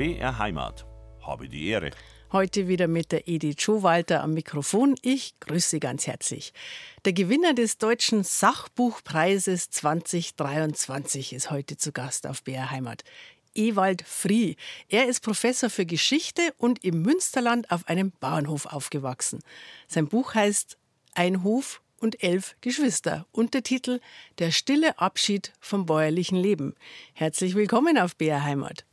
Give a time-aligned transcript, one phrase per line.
[0.00, 0.86] BR Heimat.
[1.20, 1.90] Habe die Ehre.
[2.32, 4.94] Heute wieder mit der Edith Schowalter am Mikrofon.
[5.02, 6.54] Ich grüße Sie ganz herzlich.
[7.04, 13.04] Der Gewinner des Deutschen Sachbuchpreises 2023 ist heute zu Gast auf BR Heimat.
[13.54, 14.56] Ewald Frie.
[14.88, 19.40] Er ist Professor für Geschichte und im Münsterland auf einem Bauernhof aufgewachsen.
[19.86, 20.78] Sein Buch heißt
[21.12, 23.26] Ein Hof und elf Geschwister.
[23.32, 24.00] Untertitel
[24.38, 26.74] Der stille Abschied vom bäuerlichen Leben.
[27.12, 28.86] Herzlich willkommen auf BR Heimat.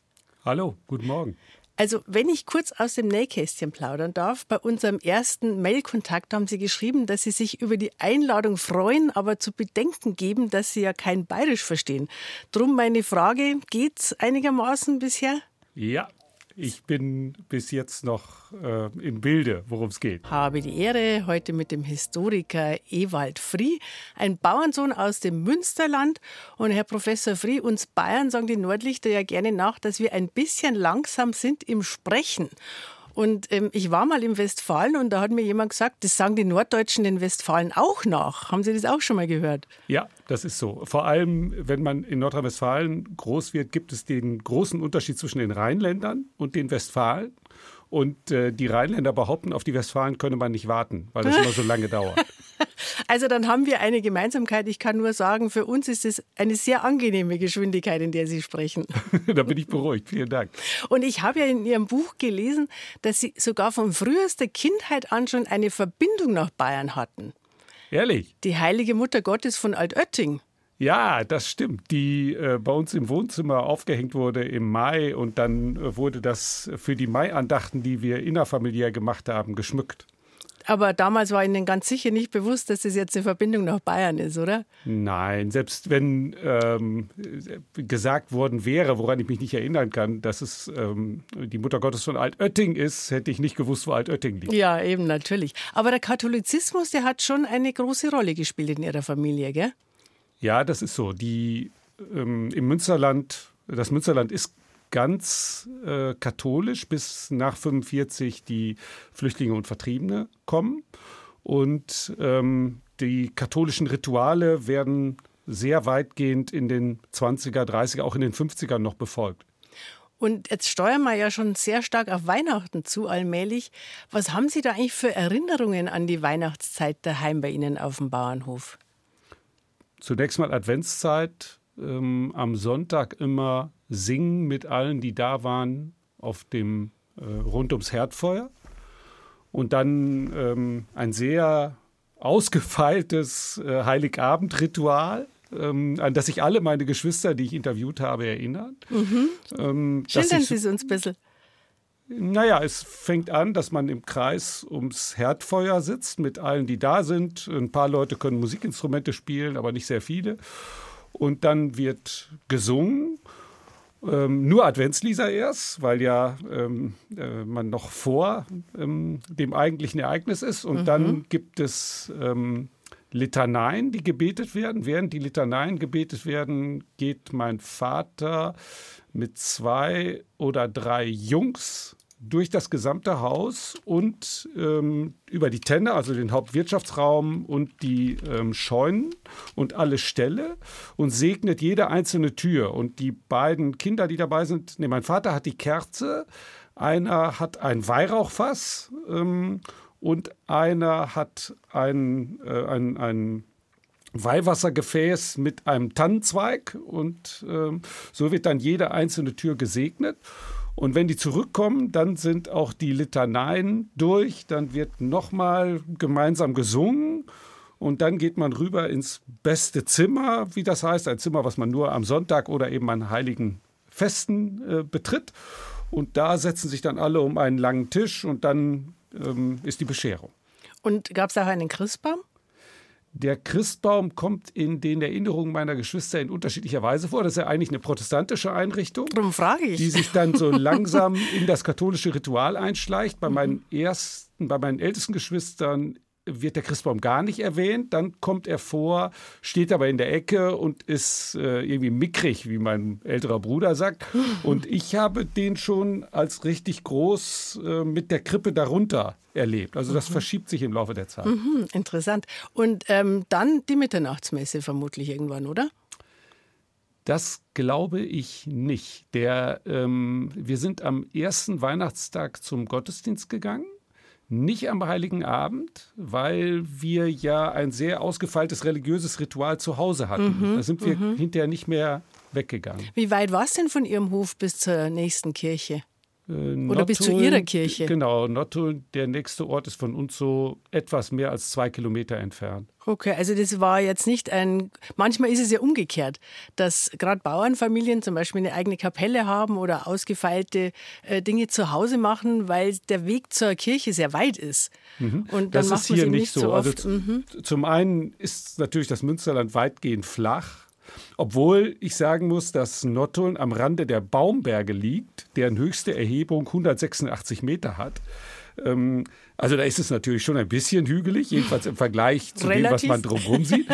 [0.48, 1.36] Hallo, guten Morgen.
[1.76, 6.58] Also, wenn ich kurz aus dem Nähkästchen plaudern darf, bei unserem ersten Mailkontakt haben Sie
[6.58, 10.94] geschrieben, dass Sie sich über die Einladung freuen, aber zu bedenken geben, dass Sie ja
[10.94, 12.08] kein Bayerisch verstehen.
[12.54, 15.42] Drum meine Frage, geht's einigermaßen bisher?
[15.76, 16.08] Ja,
[16.58, 20.30] ich bin bis jetzt noch äh, im Bilde, worum es geht.
[20.30, 23.80] Habe die Ehre, heute mit dem Historiker Ewald Frie,
[24.16, 26.20] ein Bauernsohn aus dem Münsterland.
[26.58, 30.30] Und Herr Professor Frie, uns Bayern sagen die Nordlichter ja gerne nach, dass wir ein
[30.30, 32.50] bisschen langsam sind im Sprechen.
[33.18, 36.36] Und ähm, ich war mal im Westfalen und da hat mir jemand gesagt, das sagen
[36.36, 38.52] die Norddeutschen den Westfalen auch nach.
[38.52, 39.68] Haben Sie das auch schon mal gehört?
[39.88, 40.84] Ja, das ist so.
[40.86, 45.50] Vor allem, wenn man in Nordrhein-Westfalen groß wird, gibt es den großen Unterschied zwischen den
[45.50, 47.32] Rheinländern und den Westfalen.
[47.90, 51.52] Und äh, die Rheinländer behaupten, auf die Westfalen könne man nicht warten, weil das immer
[51.52, 52.18] so lange dauert.
[53.08, 54.68] Also dann haben wir eine Gemeinsamkeit.
[54.68, 58.42] Ich kann nur sagen, für uns ist es eine sehr angenehme Geschwindigkeit, in der Sie
[58.42, 58.86] sprechen.
[59.28, 60.10] da bin ich beruhigt.
[60.10, 60.52] Vielen Dank.
[60.90, 62.68] Und ich habe ja in Ihrem Buch gelesen,
[63.02, 67.34] dass Sie sogar von frühester Kindheit an schon eine Verbindung nach Bayern hatten.
[67.92, 68.36] Ehrlich?
[68.44, 70.42] Die heilige Mutter Gottes von Altötting.
[70.80, 71.90] Ja, das stimmt.
[71.92, 76.70] Die äh, bei uns im Wohnzimmer aufgehängt wurde im Mai und dann äh, wurde das
[76.76, 80.06] für die Maiandachten, die wir innerfamiliär gemacht haben, geschmückt.
[80.70, 84.18] Aber damals war Ihnen ganz sicher nicht bewusst, dass das jetzt eine Verbindung nach Bayern
[84.18, 84.66] ist, oder?
[84.84, 87.08] Nein, selbst wenn ähm,
[87.74, 92.04] gesagt worden wäre, woran ich mich nicht erinnern kann, dass es ähm, die Mutter Gottes
[92.04, 94.52] von Altötting ist, hätte ich nicht gewusst, wo Altötting liegt.
[94.52, 95.54] Ja, eben natürlich.
[95.74, 99.72] Aber der Katholizismus, der hat schon eine große Rolle gespielt in Ihrer Familie, gell?
[100.40, 101.14] Ja, das ist so.
[101.14, 101.72] Die
[102.14, 104.54] ähm, im Münsterland, das Münsterland ist
[104.92, 108.78] ganz äh, katholisch, bis nach 45 die
[109.14, 110.84] Flüchtlinge und Vertriebene kommen.
[111.44, 118.34] Und ähm, die katholischen Rituale werden sehr weitgehend in den 20er, 30er, auch in den
[118.34, 119.46] 50ern noch befolgt.
[120.20, 123.72] Und jetzt steuern wir ja schon sehr stark auf Weihnachten zu, allmählich.
[124.10, 128.10] Was haben Sie da eigentlich für Erinnerungen an die Weihnachtszeit daheim bei Ihnen auf dem
[128.10, 128.80] Bauernhof?
[130.00, 136.92] Zunächst mal Adventszeit, ähm, am Sonntag immer singen mit allen, die da waren, auf dem
[137.20, 138.50] äh, rund ums Herdfeuer.
[139.52, 141.78] Und dann ähm, ein sehr
[142.20, 145.28] ausgefeiltes äh, Heiligabendritual,
[145.58, 148.76] ähm, an das sich alle meine Geschwister, die ich interviewt habe, erinnern.
[148.90, 149.30] Mhm.
[149.58, 151.16] Ähm, Schildern Sie es uns ein bisschen.
[152.10, 157.04] Naja, es fängt an, dass man im Kreis ums Herdfeuer sitzt mit allen, die da
[157.04, 157.48] sind.
[157.48, 160.38] Ein paar Leute können Musikinstrumente spielen, aber nicht sehr viele.
[161.12, 163.20] Und dann wird gesungen
[164.06, 168.46] ähm, nur Adventslieder erst, weil ja ähm, äh, man noch vor
[168.78, 170.64] ähm, dem eigentlichen Ereignis ist.
[170.64, 170.86] Und mhm.
[170.86, 172.70] dann gibt es ähm,
[173.12, 174.86] Litaneien, die gebetet werden.
[174.86, 178.56] Während die Litaneien gebetet werden, geht mein Vater
[179.12, 186.14] mit zwei oder drei Jungs durch das gesamte Haus und ähm, über die Tenne, also
[186.14, 189.12] den Hauptwirtschaftsraum und die ähm, Scheunen
[189.56, 190.58] und alle Ställe
[190.96, 192.74] und segnet jede einzelne Tür.
[192.74, 196.26] Und die beiden Kinder, die dabei sind, nee, mein Vater hat die Kerze,
[196.74, 199.62] einer hat ein Weihrauchfass ähm,
[200.00, 203.44] und einer hat ein, äh, ein, ein
[204.14, 210.18] Weihwassergefäß mit einem Tannenzweig und ähm, so wird dann jede einzelne Tür gesegnet.
[210.78, 217.26] Und wenn die zurückkommen, dann sind auch die Litaneien durch, dann wird nochmal gemeinsam gesungen
[217.80, 221.72] und dann geht man rüber ins beste Zimmer, wie das heißt, ein Zimmer, was man
[221.72, 223.60] nur am Sonntag oder eben an heiligen
[223.90, 225.34] Festen äh, betritt.
[225.90, 229.86] Und da setzen sich dann alle um einen langen Tisch und dann ähm, ist die
[229.86, 230.30] Bescherung.
[230.84, 232.20] Und gab es auch einen Christbaum?
[233.14, 237.24] Der Christbaum kommt in den Erinnerungen meiner Geschwister in unterschiedlicher Weise vor.
[237.24, 239.78] Das ist ja eigentlich eine protestantische Einrichtung, Darum frage ich.
[239.78, 243.20] die sich dann so langsam in das katholische Ritual einschleicht.
[243.20, 247.94] Bei meinen ersten, bei meinen ältesten Geschwistern wird der Christbaum gar nicht erwähnt.
[247.94, 252.58] Dann kommt er vor, steht aber in der Ecke und ist äh, irgendwie mickrig, wie
[252.58, 254.06] mein älterer Bruder sagt.
[254.44, 259.78] Und ich habe den schon als richtig groß äh, mit der Krippe darunter erlebt.
[259.78, 260.14] Also das mhm.
[260.14, 261.26] verschiebt sich im Laufe der Zeit.
[261.26, 262.26] Mhm, interessant.
[262.54, 265.70] Und ähm, dann die Mitternachtsmesse vermutlich irgendwann, oder?
[267.08, 269.06] Das glaube ich nicht.
[269.14, 273.66] Der, ähm, wir sind am ersten Weihnachtstag zum Gottesdienst gegangen.
[274.30, 280.36] Nicht am Heiligen Abend, weil wir ja ein sehr ausgefeiltes religiöses Ritual zu Hause hatten.
[280.40, 281.16] Mhm, da sind wir mhm.
[281.16, 282.02] hinterher nicht mehr
[282.34, 282.86] weggegangen.
[282.94, 285.84] Wie weit war es denn von Ihrem Hof bis zur nächsten Kirche?
[286.30, 287.86] Äh, Oder bis zu Ihrer Kirche?
[287.86, 292.70] Genau, Nottuln, der nächste Ort ist von uns so etwas mehr als zwei Kilometer entfernt.
[292.86, 294.72] Okay, also das war jetzt nicht ein.
[294.96, 296.20] Manchmal ist es ja umgekehrt,
[296.56, 300.72] dass gerade Bauernfamilien zum Beispiel eine eigene Kapelle haben oder ausgefeilte
[301.04, 304.72] äh, Dinge zu Hause machen, weil der Weg zur Kirche sehr weit ist.
[305.00, 305.28] Mhm.
[305.32, 306.40] Und dann das macht ist hier nicht so.
[306.40, 307.26] so also mhm.
[307.44, 310.67] Zum einen ist natürlich das Münsterland weitgehend flach.
[311.18, 317.44] Obwohl ich sagen muss, dass Nottuln am Rande der Baumberge liegt, deren höchste Erhebung 186
[317.44, 318.02] Meter hat.
[318.64, 319.04] Ähm,
[319.38, 322.66] also da ist es natürlich schon ein bisschen hügelig, jedenfalls im Vergleich zu Relativ.
[322.66, 323.68] dem, was man drumherum sieht.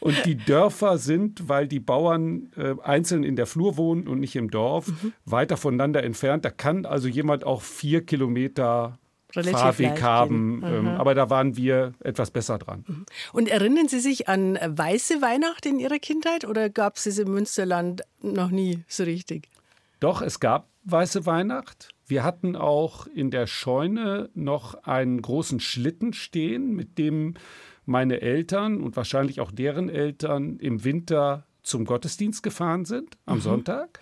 [0.00, 4.36] Und die Dörfer sind, weil die Bauern äh, einzeln in der Flur wohnen und nicht
[4.36, 5.12] im Dorf, mhm.
[5.24, 6.44] weiter voneinander entfernt.
[6.44, 8.98] Da kann also jemand auch vier Kilometer
[9.34, 10.62] Relativ Fahrweg haben.
[10.64, 12.84] Ähm, aber da waren wir etwas besser dran.
[12.86, 13.06] Mhm.
[13.32, 17.32] Und erinnern Sie sich an weiße Weihnacht in Ihrer Kindheit oder gab es es im
[17.32, 19.50] Münsterland noch nie so richtig?
[20.00, 21.90] Doch, es gab weiße Weihnacht.
[22.06, 27.34] Wir hatten auch in der Scheune noch einen großen Schlitten stehen, mit dem
[27.84, 33.42] meine Eltern und wahrscheinlich auch deren Eltern im Winter zum Gottesdienst gefahren sind, am mhm.
[33.42, 34.00] Sonntag.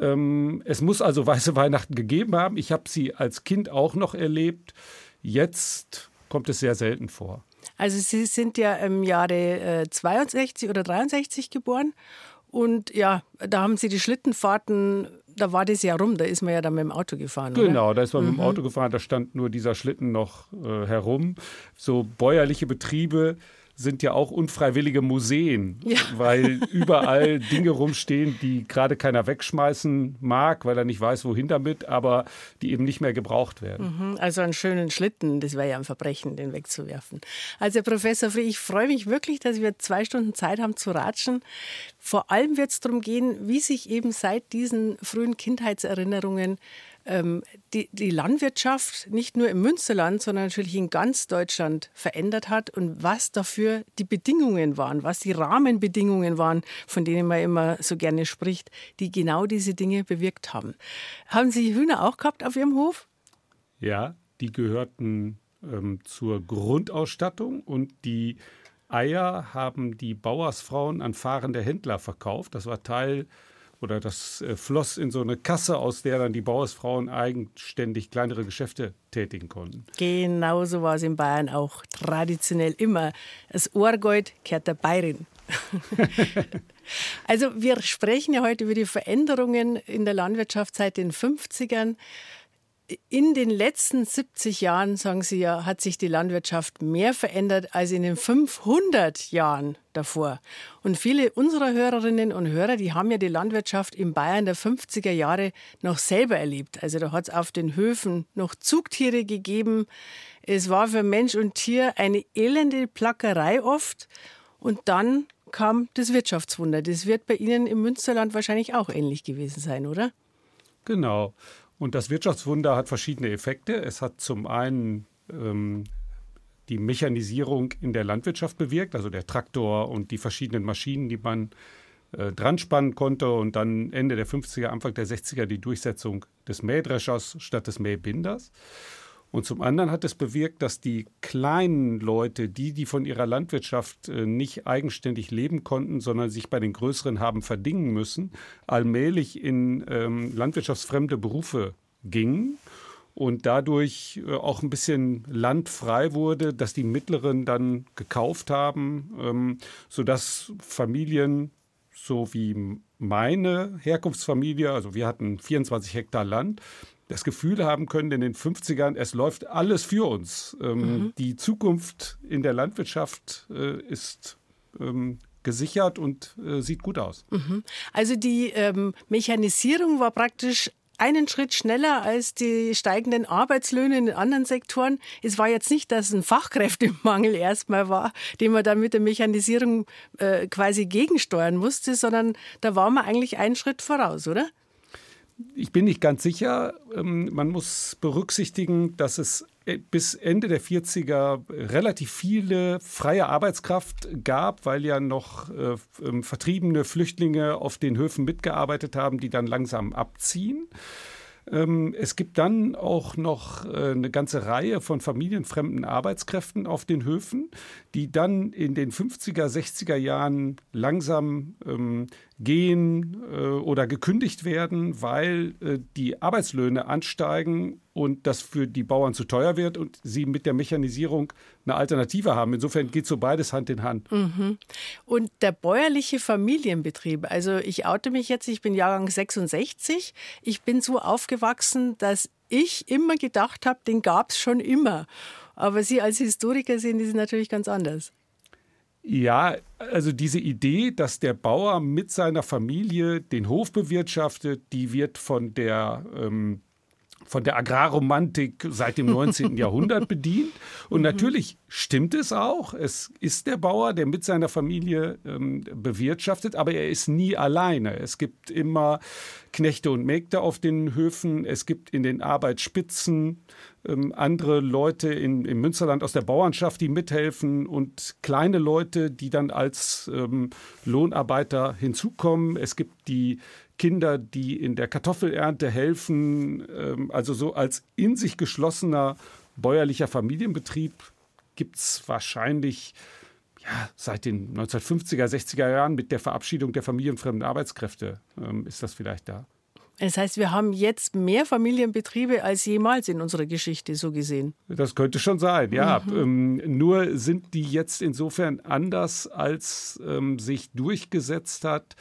[0.00, 2.56] Ähm, es muss also weiße Weihnachten gegeben haben.
[2.56, 4.74] Ich habe sie als Kind auch noch erlebt.
[5.22, 7.44] Jetzt kommt es sehr selten vor.
[7.76, 11.94] Also Sie sind ja im Jahre äh, 62 oder 63 geboren.
[12.50, 16.54] Und ja, da haben Sie die Schlittenfahrten, da war das ja rum, da ist man
[16.54, 17.52] ja dann mit dem Auto gefahren.
[17.54, 17.94] Genau, oder?
[17.94, 18.28] da ist man mhm.
[18.28, 18.48] mit dem mhm.
[18.48, 21.34] Auto gefahren, da stand nur dieser Schlitten noch äh, herum.
[21.76, 23.36] So bäuerliche Betriebe
[23.76, 25.98] sind ja auch unfreiwillige Museen, ja.
[26.16, 31.88] weil überall Dinge rumstehen, die gerade keiner wegschmeißen mag, weil er nicht weiß, wohin damit,
[31.88, 32.24] aber
[32.62, 34.12] die eben nicht mehr gebraucht werden.
[34.12, 37.20] Mhm, also einen schönen Schlitten, das wäre ja ein Verbrechen, den wegzuwerfen.
[37.58, 40.92] Also Herr Professor Fried, ich freue mich wirklich, dass wir zwei Stunden Zeit haben zu
[40.92, 41.40] ratschen.
[41.98, 46.58] Vor allem wird es darum gehen, wie sich eben seit diesen frühen Kindheitserinnerungen
[47.06, 53.02] die, die Landwirtschaft nicht nur im Münsterland, sondern natürlich in ganz Deutschland verändert hat und
[53.02, 58.24] was dafür die Bedingungen waren, was die Rahmenbedingungen waren, von denen man immer so gerne
[58.24, 58.70] spricht,
[59.00, 60.74] die genau diese Dinge bewirkt haben.
[61.26, 63.06] Haben Sie Hühner auch gehabt auf Ihrem Hof?
[63.80, 68.36] Ja, die gehörten ähm, zur Grundausstattung und die
[68.88, 72.54] Eier haben die Bauersfrauen an fahrende Händler verkauft.
[72.54, 73.26] Das war Teil
[73.84, 78.44] oder das äh, floss in so eine Kasse, aus der dann die Bauersfrauen eigenständig kleinere
[78.44, 79.84] Geschäfte tätigen konnten.
[79.96, 83.12] Genauso war es in Bayern auch traditionell immer.
[83.50, 85.26] Das Ohrgold kehrt der Bayerin.
[87.28, 91.96] also wir sprechen ja heute über die Veränderungen in der Landwirtschaft seit den 50ern
[93.08, 97.92] in den letzten 70 Jahren, sagen Sie ja, hat sich die Landwirtschaft mehr verändert als
[97.92, 100.40] in den 500 Jahren davor.
[100.82, 105.12] Und viele unserer Hörerinnen und Hörer, die haben ja die Landwirtschaft in Bayern der 50er
[105.12, 106.82] Jahre noch selber erlebt.
[106.82, 109.86] Also da hat es auf den Höfen noch Zugtiere gegeben.
[110.42, 114.08] Es war für Mensch und Tier eine elende Plackerei oft.
[114.60, 116.82] Und dann kam das Wirtschaftswunder.
[116.82, 120.12] Das wird bei Ihnen im Münsterland wahrscheinlich auch ähnlich gewesen sein, oder?
[120.84, 121.32] Genau.
[121.78, 123.74] Und das Wirtschaftswunder hat verschiedene Effekte.
[123.74, 125.84] Es hat zum einen ähm,
[126.68, 131.50] die Mechanisierung in der Landwirtschaft bewirkt, also der Traktor und die verschiedenen Maschinen, die man
[132.12, 136.62] äh, dran spannen konnte und dann Ende der 50er, Anfang der 60er die Durchsetzung des
[136.62, 138.52] Mähdreschers statt des Mähbinders.
[139.34, 144.08] Und zum anderen hat es bewirkt, dass die kleinen Leute, die, die von ihrer Landwirtschaft
[144.08, 148.30] äh, nicht eigenständig leben konnten, sondern sich bei den größeren haben verdingen müssen,
[148.68, 151.74] allmählich in ähm, landwirtschaftsfremde Berufe
[152.04, 152.58] gingen
[153.14, 159.18] und dadurch äh, auch ein bisschen Land frei wurde, dass die Mittleren dann gekauft haben,
[159.20, 161.50] ähm, sodass Familien
[161.92, 166.60] so wie meine Herkunftsfamilie, also wir hatten 24 Hektar Land,
[167.08, 170.56] das Gefühl haben können in den 50ern, es läuft alles für uns.
[170.60, 171.12] Ähm, mhm.
[171.18, 174.38] Die Zukunft in der Landwirtschaft äh, ist
[174.80, 177.24] ähm, gesichert und äh, sieht gut aus.
[177.30, 177.62] Mhm.
[177.92, 184.14] Also die ähm, Mechanisierung war praktisch einen Schritt schneller als die steigenden Arbeitslöhne in den
[184.14, 185.00] anderen Sektoren.
[185.22, 189.86] Es war jetzt nicht, dass ein Fachkräftemangel erstmal war, den man dann mit der Mechanisierung
[190.18, 194.48] äh, quasi gegensteuern musste, sondern da war man eigentlich einen Schritt voraus, oder?
[195.54, 196.74] Ich bin nicht ganz sicher.
[196.94, 204.08] Ähm, man muss berücksichtigen, dass es äh, bis Ende der 40er relativ viele freie Arbeitskraft
[204.22, 209.46] gab, weil ja noch äh, ähm, vertriebene Flüchtlinge auf den Höfen mitgearbeitet haben, die dann
[209.46, 210.68] langsam abziehen.
[211.50, 217.04] Ähm, es gibt dann auch noch äh, eine ganze Reihe von familienfremden Arbeitskräften auf den
[217.04, 217.50] Höfen,
[217.94, 222.06] die dann in den 50er, 60er Jahren langsam ähm,
[222.40, 229.14] gehen äh, oder gekündigt werden, weil äh, die Arbeitslöhne ansteigen und das für die Bauern
[229.14, 231.32] zu teuer wird und sie mit der Mechanisierung
[231.64, 232.52] eine Alternative haben.
[232.52, 234.10] Insofern geht so beides Hand in Hand.
[234.10, 234.58] Mhm.
[235.04, 240.12] Und der bäuerliche Familienbetrieb, also ich oute mich jetzt, ich bin Jahrgang 66,
[240.42, 245.06] ich bin so aufgewachsen, dass ich immer gedacht habe, den gab es schon immer.
[245.54, 248.12] Aber Sie als Historiker sehen das natürlich ganz anders.
[249.06, 255.18] Ja, also diese Idee, dass der Bauer mit seiner Familie den Hof bewirtschaftet, die wird
[255.18, 256.62] von der ähm,
[257.24, 259.56] von der Agrarromantik seit dem 19.
[259.56, 260.52] Jahrhundert bedient.
[260.88, 261.04] Und mhm.
[261.04, 262.74] natürlich stimmt es auch.
[262.74, 267.98] Es ist der Bauer, der mit seiner Familie ähm, bewirtschaftet, aber er ist nie alleine.
[267.98, 269.00] Es gibt immer
[269.52, 271.44] Knechte und Mägde auf den Höfen.
[271.44, 273.42] Es gibt in den Arbeitsspitzen
[273.86, 279.30] ähm, andere Leute in, im Münsterland aus der Bauernschaft, die mithelfen und kleine Leute, die
[279.30, 280.50] dann als ähm,
[280.84, 282.56] Lohnarbeiter hinzukommen.
[282.56, 283.38] Es gibt die
[283.78, 286.66] Kinder, die in der Kartoffelernte helfen.
[286.70, 289.16] Ähm, also so als in sich geschlossener
[289.56, 290.92] bäuerlicher Familienbetrieb
[291.56, 292.94] gibt es wahrscheinlich
[293.62, 298.94] ja, seit den 1950er, 60er Jahren mit der Verabschiedung der familienfremden Arbeitskräfte ähm, ist das
[298.94, 299.46] vielleicht da.
[299.98, 304.54] Das heißt, wir haben jetzt mehr Familienbetriebe als jemals in unserer Geschichte so gesehen.
[304.66, 306.02] Das könnte schon sein, ja.
[306.04, 306.16] Mhm.
[306.16, 311.94] Ähm, nur sind die jetzt insofern anders, als ähm, sich durchgesetzt hat,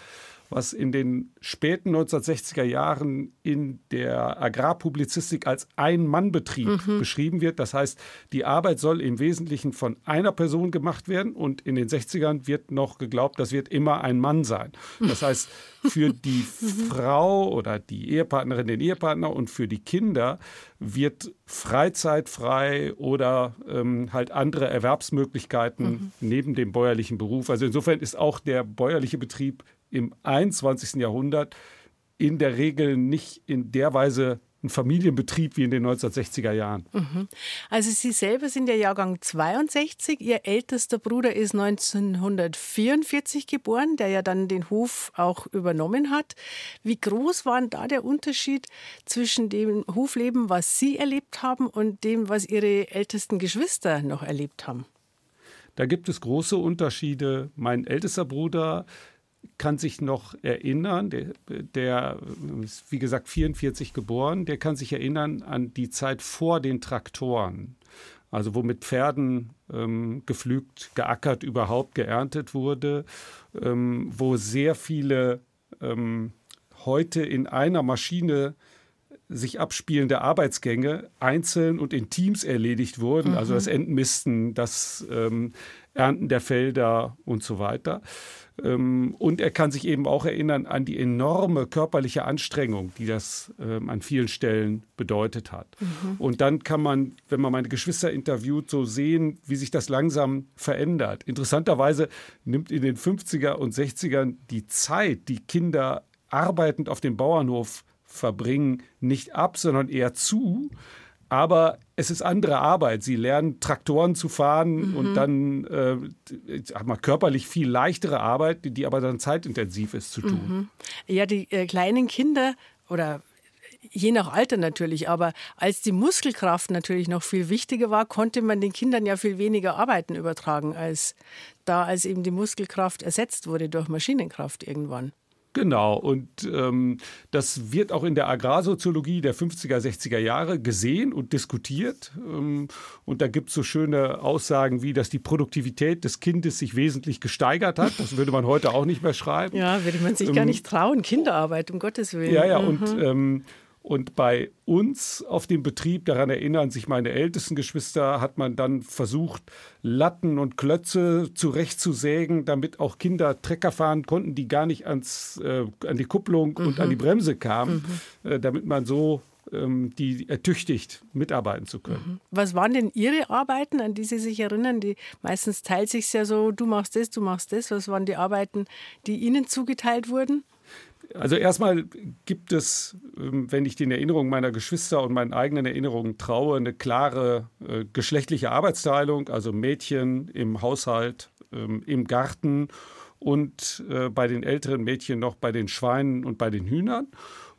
[0.53, 6.99] was in den späten 1960er Jahren in der Agrarpublizistik als Ein-Mann-Betrieb mhm.
[6.99, 7.59] beschrieben wird.
[7.59, 7.99] Das heißt,
[8.31, 12.71] die Arbeit soll im Wesentlichen von einer Person gemacht werden und in den 60ern wird
[12.71, 14.71] noch geglaubt, das wird immer ein Mann sein.
[14.99, 15.49] Das heißt,
[15.85, 16.67] für die mhm.
[16.89, 20.39] Frau oder die Ehepartnerin, den Ehepartner und für die Kinder
[20.79, 26.11] wird Freizeit frei oder ähm, halt andere Erwerbsmöglichkeiten mhm.
[26.21, 27.49] neben dem bäuerlichen Beruf.
[27.49, 30.95] Also insofern ist auch der bäuerliche Betrieb im 21.
[30.95, 31.55] Jahrhundert
[32.17, 36.85] in der Regel nicht in der Weise ein Familienbetrieb wie in den 1960er Jahren.
[36.93, 37.27] Mhm.
[37.69, 44.21] Also Sie selber sind ja Jahrgang 62, Ihr ältester Bruder ist 1944 geboren, der ja
[44.21, 46.35] dann den Hof auch übernommen hat.
[46.81, 48.67] Wie groß war da der Unterschied
[49.05, 54.65] zwischen dem Hofleben, was Sie erlebt haben und dem, was Ihre ältesten Geschwister noch erlebt
[54.65, 54.85] haben?
[55.75, 57.49] Da gibt es große Unterschiede.
[57.55, 58.85] Mein ältester Bruder
[59.57, 62.17] kann sich noch erinnern, der, der,
[62.61, 67.75] ist wie gesagt 44 geboren, der kann sich erinnern an die Zeit vor den Traktoren.
[68.31, 73.05] Also wo mit Pferden ähm, geflügt, geackert, überhaupt geerntet wurde,
[73.61, 75.41] ähm, wo sehr viele
[75.81, 76.33] ähm,
[76.85, 78.55] heute in einer Maschine
[79.35, 83.37] sich abspielende Arbeitsgänge einzeln und in Teams erledigt wurden, mhm.
[83.37, 85.53] also das Entmisten, das ähm,
[85.93, 88.01] Ernten der Felder und so weiter.
[88.63, 93.53] Ähm, und er kann sich eben auch erinnern an die enorme körperliche Anstrengung, die das
[93.59, 95.75] ähm, an vielen Stellen bedeutet hat.
[95.79, 96.15] Mhm.
[96.19, 100.47] Und dann kann man, wenn man meine Geschwister interviewt, so sehen, wie sich das langsam
[100.55, 101.23] verändert.
[101.23, 102.09] Interessanterweise
[102.45, 108.83] nimmt in den 50er und 60ern die Zeit, die Kinder arbeitend auf dem Bauernhof verbringen,
[108.99, 110.69] nicht ab, sondern eher zu
[111.33, 113.01] aber es ist andere Arbeit.
[113.01, 114.95] Sie lernen Traktoren zu fahren mhm.
[114.95, 120.41] und dann äh, mal, körperlich viel leichtere Arbeit, die aber dann zeitintensiv ist zu tun.
[120.47, 120.69] Mhm.
[121.07, 122.53] Ja, die äh, kleinen Kinder
[122.87, 123.23] oder
[123.81, 128.61] je nach Alter natürlich, aber als die Muskelkraft natürlich noch viel wichtiger war, konnte man
[128.61, 131.15] den Kindern ja viel weniger Arbeiten übertragen, als
[131.65, 135.13] da, als eben die Muskelkraft ersetzt wurde durch Maschinenkraft irgendwann.
[135.53, 136.97] Genau, und ähm,
[137.29, 142.11] das wird auch in der Agrarsoziologie der 50er, 60er Jahre gesehen und diskutiert.
[142.17, 142.67] Ähm,
[143.05, 147.21] und da gibt es so schöne Aussagen wie, dass die Produktivität des Kindes sich wesentlich
[147.21, 147.99] gesteigert hat.
[147.99, 149.55] Das würde man heute auch nicht mehr schreiben.
[149.55, 151.03] Ja, würde man sich ähm, gar nicht trauen.
[151.03, 152.33] Kinderarbeit, um Gottes Willen.
[152.33, 152.67] Ja, ja, mhm.
[152.67, 153.43] und ähm,
[153.83, 158.81] und bei uns auf dem Betrieb, daran erinnern sich meine ältesten Geschwister, hat man dann
[158.81, 159.43] versucht,
[159.81, 165.65] Latten und Klötze zurechtzusägen, damit auch Kinder Trecker fahren konnten, die gar nicht ans, äh,
[165.85, 166.67] an die Kupplung mhm.
[166.67, 167.01] und an die mhm.
[167.01, 167.83] Bremse kamen,
[168.23, 168.31] mhm.
[168.31, 169.21] äh, damit man so
[169.51, 172.03] ähm, die ertüchtigt, mitarbeiten zu können.
[172.05, 172.19] Mhm.
[172.31, 174.79] Was waren denn Ihre Arbeiten, an die Sie sich erinnern?
[174.79, 177.69] Die, meistens teilt sich ja so, du machst das, du machst das.
[177.69, 178.63] Was waren die Arbeiten,
[179.07, 180.45] die Ihnen zugeteilt wurden?
[181.13, 181.83] Also erstmal
[182.25, 186.73] gibt es, ähm, wenn ich den Erinnerungen meiner Geschwister und meinen eigenen Erinnerungen traue, eine
[186.73, 192.69] klare äh, geschlechtliche Arbeitsteilung, also Mädchen im Haushalt, ähm, im Garten
[193.19, 197.07] und äh, bei den älteren Mädchen noch bei den Schweinen und bei den Hühnern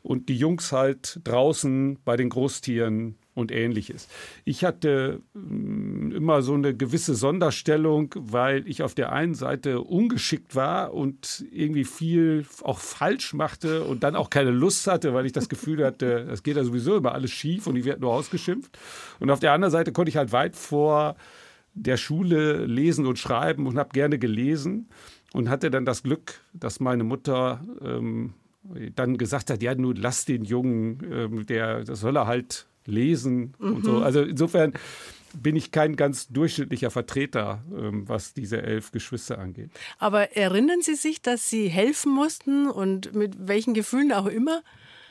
[0.01, 4.07] und die Jungs halt draußen bei den Großtieren und ähnliches.
[4.45, 10.55] Ich hatte mm, immer so eine gewisse Sonderstellung, weil ich auf der einen Seite ungeschickt
[10.55, 15.33] war und irgendwie viel auch falsch machte und dann auch keine Lust hatte, weil ich
[15.33, 18.79] das Gefühl hatte, es geht ja sowieso immer alles schief und ich werde nur ausgeschimpft.
[19.19, 21.15] Und auf der anderen Seite konnte ich halt weit vor
[21.73, 24.87] der Schule lesen und schreiben und habe gerne gelesen
[25.33, 28.33] und hatte dann das Glück, dass meine Mutter ähm,
[28.95, 33.53] dann gesagt hat, ja, nun lass den Jungen, ähm, der, das soll er halt lesen
[33.59, 33.75] mhm.
[33.75, 33.91] und so.
[33.93, 34.03] Mhm.
[34.03, 34.73] Also insofern
[35.33, 39.69] bin ich kein ganz durchschnittlicher Vertreter, ähm, was diese elf Geschwister angeht.
[39.99, 44.61] Aber erinnern Sie sich, dass Sie helfen mussten und mit welchen Gefühlen auch immer?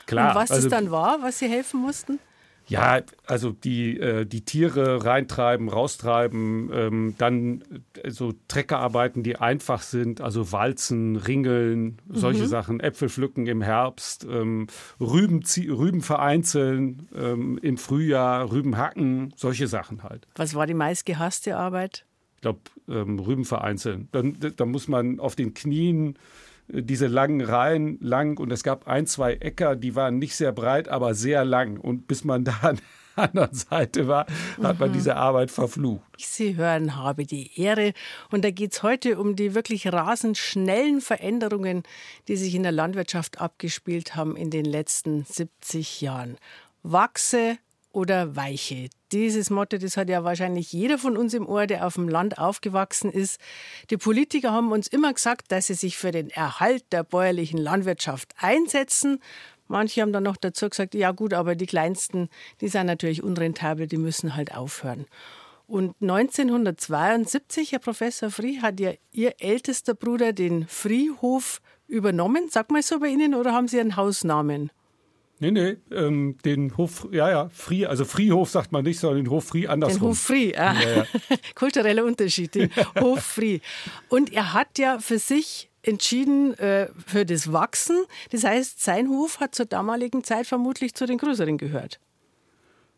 [0.05, 0.29] Klar.
[0.29, 2.19] Und was also, es dann war, was Sie helfen mussten?
[2.67, 7.63] Ja, also die, äh, die Tiere reintreiben, raustreiben, ähm, dann
[8.01, 12.47] äh, so Treckerarbeiten, die einfach sind, also Walzen, Ringeln, solche mhm.
[12.47, 14.67] Sachen, Äpfel pflücken im Herbst, ähm,
[14.99, 20.27] Rüben, Rüben vereinzeln ähm, im Frühjahr, Rüben hacken, solche Sachen halt.
[20.35, 22.05] Was war die meistgehasste Arbeit?
[22.35, 24.07] Ich glaube, Rüben vereinzeln.
[24.11, 26.19] Dann, dann muss man auf den Knien
[26.67, 30.87] diese langen Reihen lang und es gab ein, zwei Äcker, die waren nicht sehr breit,
[30.87, 31.77] aber sehr lang.
[31.77, 32.79] Und bis man da an
[33.15, 34.25] der anderen Seite war,
[34.61, 34.93] hat man mhm.
[34.93, 36.03] diese Arbeit verflucht.
[36.17, 37.93] Sie hören, habe die Ehre.
[38.31, 41.83] Und da geht es heute um die wirklich rasend schnellen Veränderungen,
[42.27, 46.37] die sich in der Landwirtschaft abgespielt haben in den letzten 70 Jahren.
[46.83, 47.57] Wachse
[47.91, 48.89] oder Weiche.
[49.11, 52.39] Dieses Motto, das hat ja wahrscheinlich jeder von uns im Ohr, der auf dem Land
[52.39, 53.39] aufgewachsen ist.
[53.91, 58.33] Die Politiker haben uns immer gesagt, dass sie sich für den Erhalt der bäuerlichen Landwirtschaft
[58.37, 59.19] einsetzen.
[59.67, 62.29] Manche haben dann noch dazu gesagt, ja gut, aber die Kleinsten,
[62.61, 65.05] die sind natürlich unrentabel, die müssen halt aufhören.
[65.67, 72.49] Und 1972, Herr Professor Frie, hat ja Ihr ältester Bruder den Friehof übernommen.
[72.49, 74.71] Sag mal so bei Ihnen oder haben Sie einen Hausnamen?
[75.45, 79.29] Nee, nee, ähm, den Hof, ja, ja, Frie, also Friehof sagt man nicht, sondern den
[79.29, 79.99] Hof Frie andersrum.
[79.99, 80.73] Den Hof Frie, ah.
[80.73, 81.05] ja, ja.
[81.55, 83.61] kultureller Unterschied, den Hof Frie.
[84.09, 88.05] Und er hat ja für sich entschieden äh, für das Wachsen.
[88.31, 91.99] Das heißt, sein Hof hat zur damaligen Zeit vermutlich zu den größeren gehört.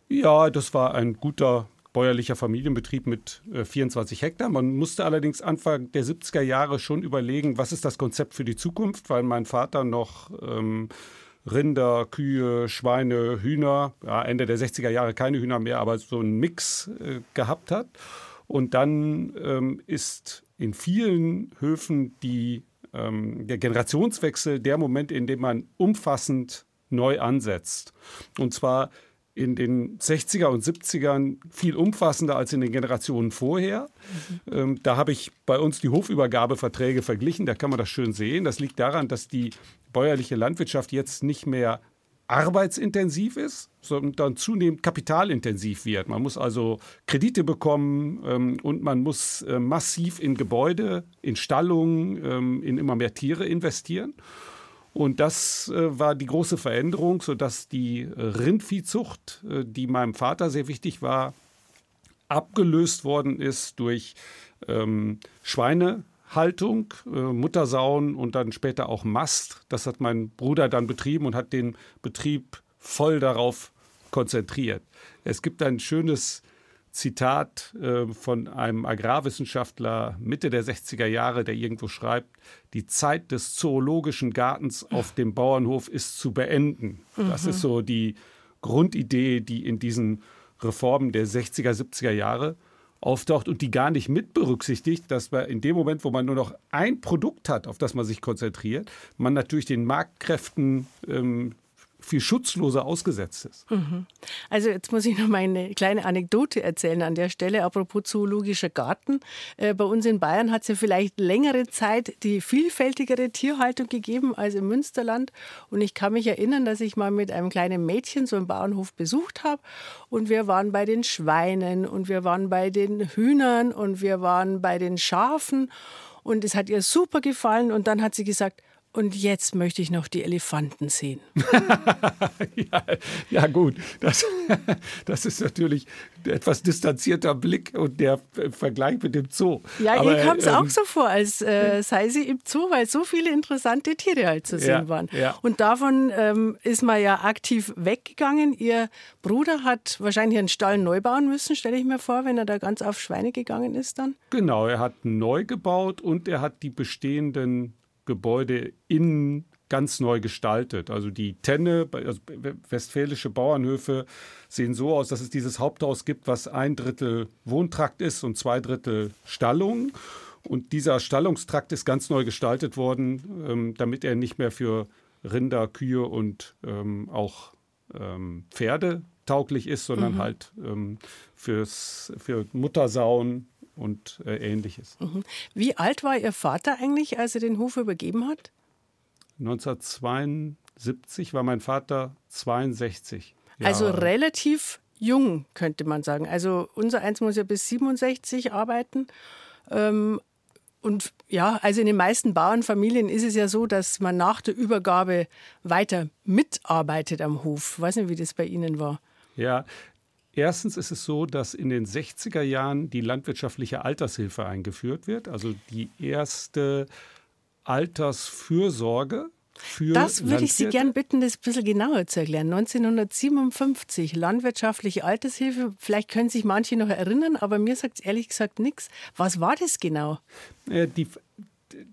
[0.07, 4.47] Ja, das war ein guter bäuerlicher Familienbetrieb mit äh, 24 Hektar.
[4.47, 8.55] Man musste allerdings Anfang der 70er Jahre schon überlegen, was ist das Konzept für die
[8.55, 10.87] Zukunft, weil mein Vater noch ähm,
[11.51, 16.37] Rinder, Kühe, Schweine, Hühner, ja, Ende der 60er Jahre keine Hühner mehr, aber so einen
[16.39, 17.87] Mix äh, gehabt hat.
[18.47, 25.41] Und dann ähm, ist in vielen Höfen die, ähm, der Generationswechsel der Moment, in dem
[25.41, 27.93] man umfassend neu ansetzt.
[28.39, 28.89] Und zwar
[29.37, 33.87] in den 60er und 70ern viel umfassender als in den Generationen vorher.
[34.47, 34.53] Mhm.
[34.53, 38.45] Ähm, da habe ich bei uns die Hofübergabeverträge verglichen, da kann man das schön sehen.
[38.45, 39.51] Das liegt daran, dass die
[39.97, 41.81] bäuerliche Landwirtschaft jetzt nicht mehr
[42.27, 46.07] arbeitsintensiv ist, sondern zunehmend kapitalintensiv wird.
[46.07, 52.23] Man muss also Kredite bekommen ähm, und man muss äh, massiv in Gebäude, in Stallungen,
[52.23, 54.13] ähm, in immer mehr Tiere investieren.
[54.93, 60.51] Und das äh, war die große Veränderung, sodass die äh, Rindviehzucht, äh, die meinem Vater
[60.51, 61.33] sehr wichtig war,
[62.27, 64.13] abgelöst worden ist durch
[64.67, 65.21] ähm,
[66.27, 69.61] Schweinehaltung, äh, Muttersauen und dann später auch Mast.
[69.69, 73.71] Das hat mein Bruder dann betrieben und hat den Betrieb voll darauf
[74.11, 74.83] konzentriert.
[75.23, 76.41] Es gibt ein schönes
[76.91, 82.37] Zitat äh, von einem Agrarwissenschaftler Mitte der 60er Jahre, der irgendwo schreibt,
[82.73, 87.01] die Zeit des zoologischen Gartens auf dem Bauernhof ist zu beenden.
[87.15, 87.29] Mhm.
[87.29, 88.15] Das ist so die
[88.61, 90.23] Grundidee, die in diesen
[90.61, 92.57] Reformen der 60er, 70er Jahre
[92.99, 96.35] auftaucht und die gar nicht mit berücksichtigt, dass man in dem Moment, wo man nur
[96.35, 101.53] noch ein Produkt hat, auf das man sich konzentriert, man natürlich den Marktkräften ähm,
[101.99, 103.69] viel schutzloser ausgesetzt ist.
[103.71, 104.05] Mhm.
[104.49, 108.69] Also jetzt muss ich noch mal eine kleine Anekdote erzählen an der Stelle, apropos zoologischer
[108.69, 109.19] Garten.
[109.57, 114.35] Äh, bei uns in Bayern hat es ja vielleicht längere Zeit die vielfältigere Tierhaltung gegeben
[114.35, 115.31] als im Münsterland.
[115.69, 118.93] Und ich kann mich erinnern, dass ich mal mit einem kleinen Mädchen so einen Bauernhof
[118.93, 119.61] besucht habe.
[120.09, 124.61] Und wir waren bei den Schweinen und wir waren bei den Hühnern und wir waren
[124.61, 125.71] bei den Schafen.
[126.23, 127.71] Und es hat ihr super gefallen.
[127.71, 128.61] Und dann hat sie gesagt,
[128.93, 131.19] Und jetzt möchte ich noch die Elefanten sehen.
[132.55, 132.83] ja,
[133.29, 134.25] ja, gut, das,
[135.05, 135.85] das ist natürlich
[136.25, 138.19] ein etwas distanzierter Blick und der
[138.49, 139.61] Vergleich mit dem Zoo.
[139.77, 142.71] Ja, Aber, ihr kam es ähm, auch so vor, als äh, sei sie im Zoo,
[142.71, 145.09] weil so viele interessante Tiere halt zu sehen ja, waren.
[145.11, 145.37] Ja.
[145.43, 148.53] Und davon ähm, ist man ja aktiv weggegangen.
[148.53, 148.89] Ihr
[149.21, 152.57] Bruder hat wahrscheinlich einen Stall neu bauen müssen, stelle ich mir vor, wenn er da
[152.57, 154.15] ganz auf Schweine gegangen ist dann.
[154.31, 157.76] Genau, er hat neu gebaut und er hat die bestehenden
[158.07, 160.89] Gebäude innen ganz neu gestaltet.
[160.89, 162.19] Also die Tenne, also
[162.69, 164.05] westfälische Bauernhöfe
[164.49, 168.59] sehen so aus, dass es dieses Haupthaus gibt, was ein Drittel Wohntrakt ist und zwei
[168.59, 169.91] Drittel Stallung.
[170.43, 174.87] Und dieser Stallungstrakt ist ganz neu gestaltet worden, ähm, damit er nicht mehr für
[175.23, 177.53] Rinder, Kühe und ähm, auch
[177.93, 180.17] ähm, Pferde tauglich ist, sondern mhm.
[180.19, 180.53] halt
[181.35, 184.97] fürs, für Muttersauen und äh, ähnliches.
[184.99, 185.23] Mhm.
[185.53, 188.51] Wie alt war Ihr Vater eigentlich, als er den Hof übergeben hat?
[189.39, 193.35] 1972 war mein Vater 62.
[193.59, 193.71] Jahre.
[193.71, 196.27] Also relativ jung, könnte man sagen.
[196.27, 199.07] Also unser Eins muss ja bis 67 arbeiten.
[199.69, 200.19] Ähm,
[200.81, 204.55] und ja, also in den meisten Bauernfamilien ist es ja so, dass man nach der
[204.55, 205.27] Übergabe
[205.63, 207.75] weiter mitarbeitet am Hof.
[207.75, 208.99] Ich weiß nicht, wie das bei Ihnen war.
[209.35, 209.65] Ja,
[210.37, 215.55] Erstens ist es so, dass in den 60er Jahren die landwirtschaftliche Altershilfe eingeführt wird, also
[215.71, 216.85] die erste
[217.63, 219.31] Altersfürsorge.
[219.55, 222.53] Für das würde ich Sie gern bitten, das ein bisschen genauer zu erklären.
[222.53, 225.73] 1957, landwirtschaftliche Altershilfe.
[225.79, 228.89] Vielleicht können sich manche noch erinnern, aber mir sagt es ehrlich gesagt nichts.
[229.15, 230.19] Was war das genau?
[230.69, 231.07] Äh, die,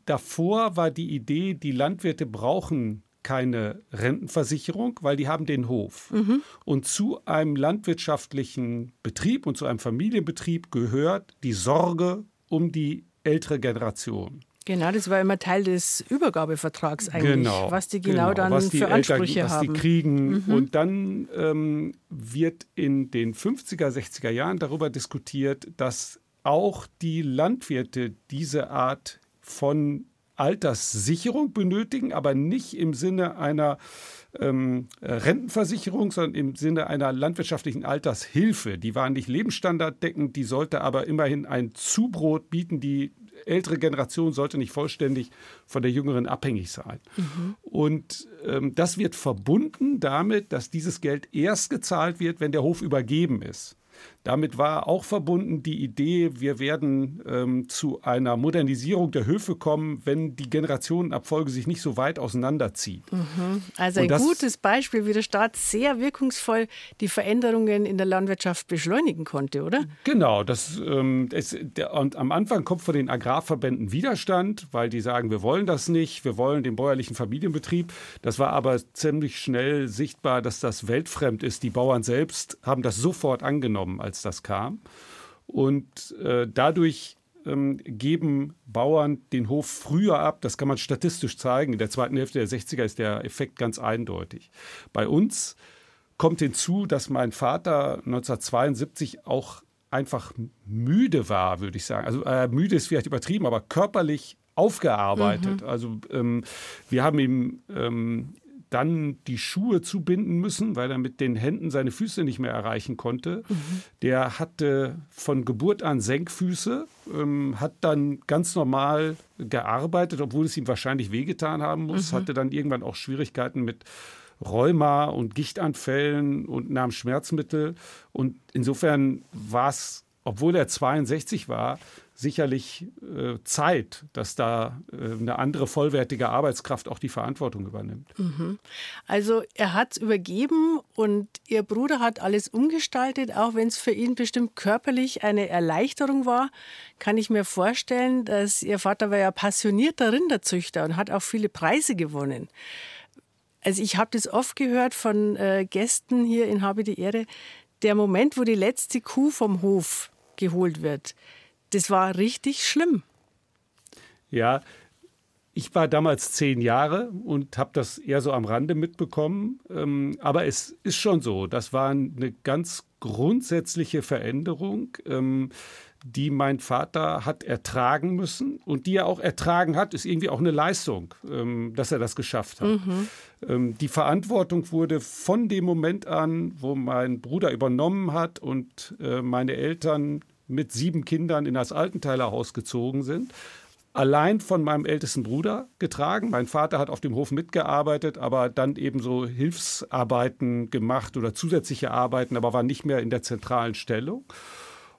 [0.04, 6.12] davor war die Idee, die Landwirte brauchen keine Rentenversicherung, weil die haben den Hof.
[6.12, 6.42] Mhm.
[6.64, 13.58] Und zu einem landwirtschaftlichen Betrieb und zu einem Familienbetrieb gehört die Sorge um die ältere
[13.58, 14.44] Generation.
[14.66, 18.70] Genau, das war immer Teil des Übergabevertrags eigentlich, genau, was die genau, genau dann was
[18.70, 19.68] die für Ansprüche Eltern, haben.
[19.68, 20.44] Was die kriegen.
[20.46, 20.54] Mhm.
[20.54, 28.14] Und dann ähm, wird in den 50er, 60er Jahren darüber diskutiert, dass auch die Landwirte
[28.30, 33.78] diese Art von Alterssicherung benötigen, aber nicht im Sinne einer
[34.38, 38.78] ähm, Rentenversicherung, sondern im Sinne einer landwirtschaftlichen Altershilfe.
[38.78, 42.80] Die war nicht lebensstandarddeckend, die sollte aber immerhin ein Zubrot bieten.
[42.80, 43.12] Die
[43.46, 45.30] ältere Generation sollte nicht vollständig
[45.66, 47.00] von der jüngeren abhängig sein.
[47.16, 47.56] Mhm.
[47.62, 52.82] Und ähm, das wird verbunden damit, dass dieses Geld erst gezahlt wird, wenn der Hof
[52.82, 53.76] übergeben ist.
[54.24, 60.00] Damit war auch verbunden die Idee, wir werden ähm, zu einer Modernisierung der Höfe kommen,
[60.04, 63.04] wenn die Generationenabfolge sich nicht so weit auseinanderzieht.
[63.12, 63.62] Mhm.
[63.76, 66.68] Also ein gutes Beispiel, wie der Staat sehr wirkungsvoll
[67.02, 69.84] die Veränderungen in der Landwirtschaft beschleunigen konnte, oder?
[70.04, 70.42] Genau.
[70.42, 75.30] Das, ähm, es, der, und am Anfang kommt von den Agrarverbänden Widerstand, weil die sagen,
[75.30, 77.92] wir wollen das nicht, wir wollen den bäuerlichen Familienbetrieb.
[78.22, 81.62] Das war aber ziemlich schnell sichtbar, dass das weltfremd ist.
[81.62, 84.80] Die Bauern selbst haben das sofort angenommen als als das kam.
[85.46, 90.40] Und äh, dadurch ähm, geben Bauern den Hof früher ab.
[90.40, 91.72] Das kann man statistisch zeigen.
[91.72, 94.50] In der zweiten Hälfte der 60er ist der Effekt ganz eindeutig.
[94.92, 95.56] Bei uns
[96.16, 100.32] kommt hinzu, dass mein Vater 1972 auch einfach
[100.64, 102.06] müde war, würde ich sagen.
[102.06, 105.60] Also äh, müde ist vielleicht übertrieben, aber körperlich aufgearbeitet.
[105.62, 105.68] Mhm.
[105.68, 106.44] Also ähm,
[106.88, 108.34] wir haben ihm ähm,
[108.74, 112.96] dann die Schuhe zubinden müssen, weil er mit den Händen seine Füße nicht mehr erreichen
[112.96, 113.44] konnte.
[113.48, 113.82] Mhm.
[114.02, 120.66] Der hatte von Geburt an Senkfüße, ähm, hat dann ganz normal gearbeitet, obwohl es ihm
[120.66, 122.16] wahrscheinlich wehgetan haben muss, mhm.
[122.16, 123.84] hatte dann irgendwann auch Schwierigkeiten mit
[124.44, 127.76] Rheuma und Gichtanfällen und nahm Schmerzmittel.
[128.10, 131.78] Und insofern war es, obwohl er 62 war,
[132.14, 138.08] sicherlich äh, Zeit, dass da äh, eine andere vollwertige Arbeitskraft auch die Verantwortung übernimmt.
[138.18, 138.58] Mhm.
[139.06, 143.90] Also er hat es übergeben und Ihr Bruder hat alles umgestaltet, auch wenn es für
[143.90, 146.50] ihn bestimmt körperlich eine Erleichterung war,
[147.00, 151.48] kann ich mir vorstellen, dass Ihr Vater war ja passionierter Rinderzüchter und hat auch viele
[151.48, 152.48] Preise gewonnen.
[153.60, 157.26] Also ich habe das oft gehört von äh, Gästen hier in Habe die Ehre,
[157.82, 161.14] der Moment, wo die letzte Kuh vom Hof geholt wird
[161.74, 163.02] das war richtig schlimm.
[164.30, 164.62] Ja,
[165.52, 169.60] ich war damals zehn Jahre und habe das eher so am Rande mitbekommen.
[169.70, 175.50] Ähm, aber es ist schon so, das war eine ganz grundsätzliche Veränderung, ähm,
[176.06, 180.38] die mein Vater hat ertragen müssen und die er auch ertragen hat, ist irgendwie auch
[180.38, 182.68] eine Leistung, ähm, dass er das geschafft hat.
[182.68, 183.76] Mhm.
[183.78, 189.54] die Verantwortung wurde von dem Moment an, wo mein Bruder übernommen hat und äh, meine
[189.54, 193.32] Eltern mit sieben Kindern in das Altenteilerhaus gezogen sind,
[193.94, 196.30] allein von meinem ältesten Bruder getragen.
[196.30, 201.90] Mein Vater hat auf dem Hof mitgearbeitet, aber dann eben so Hilfsarbeiten gemacht oder zusätzliche
[201.92, 204.24] Arbeiten, aber war nicht mehr in der zentralen Stellung.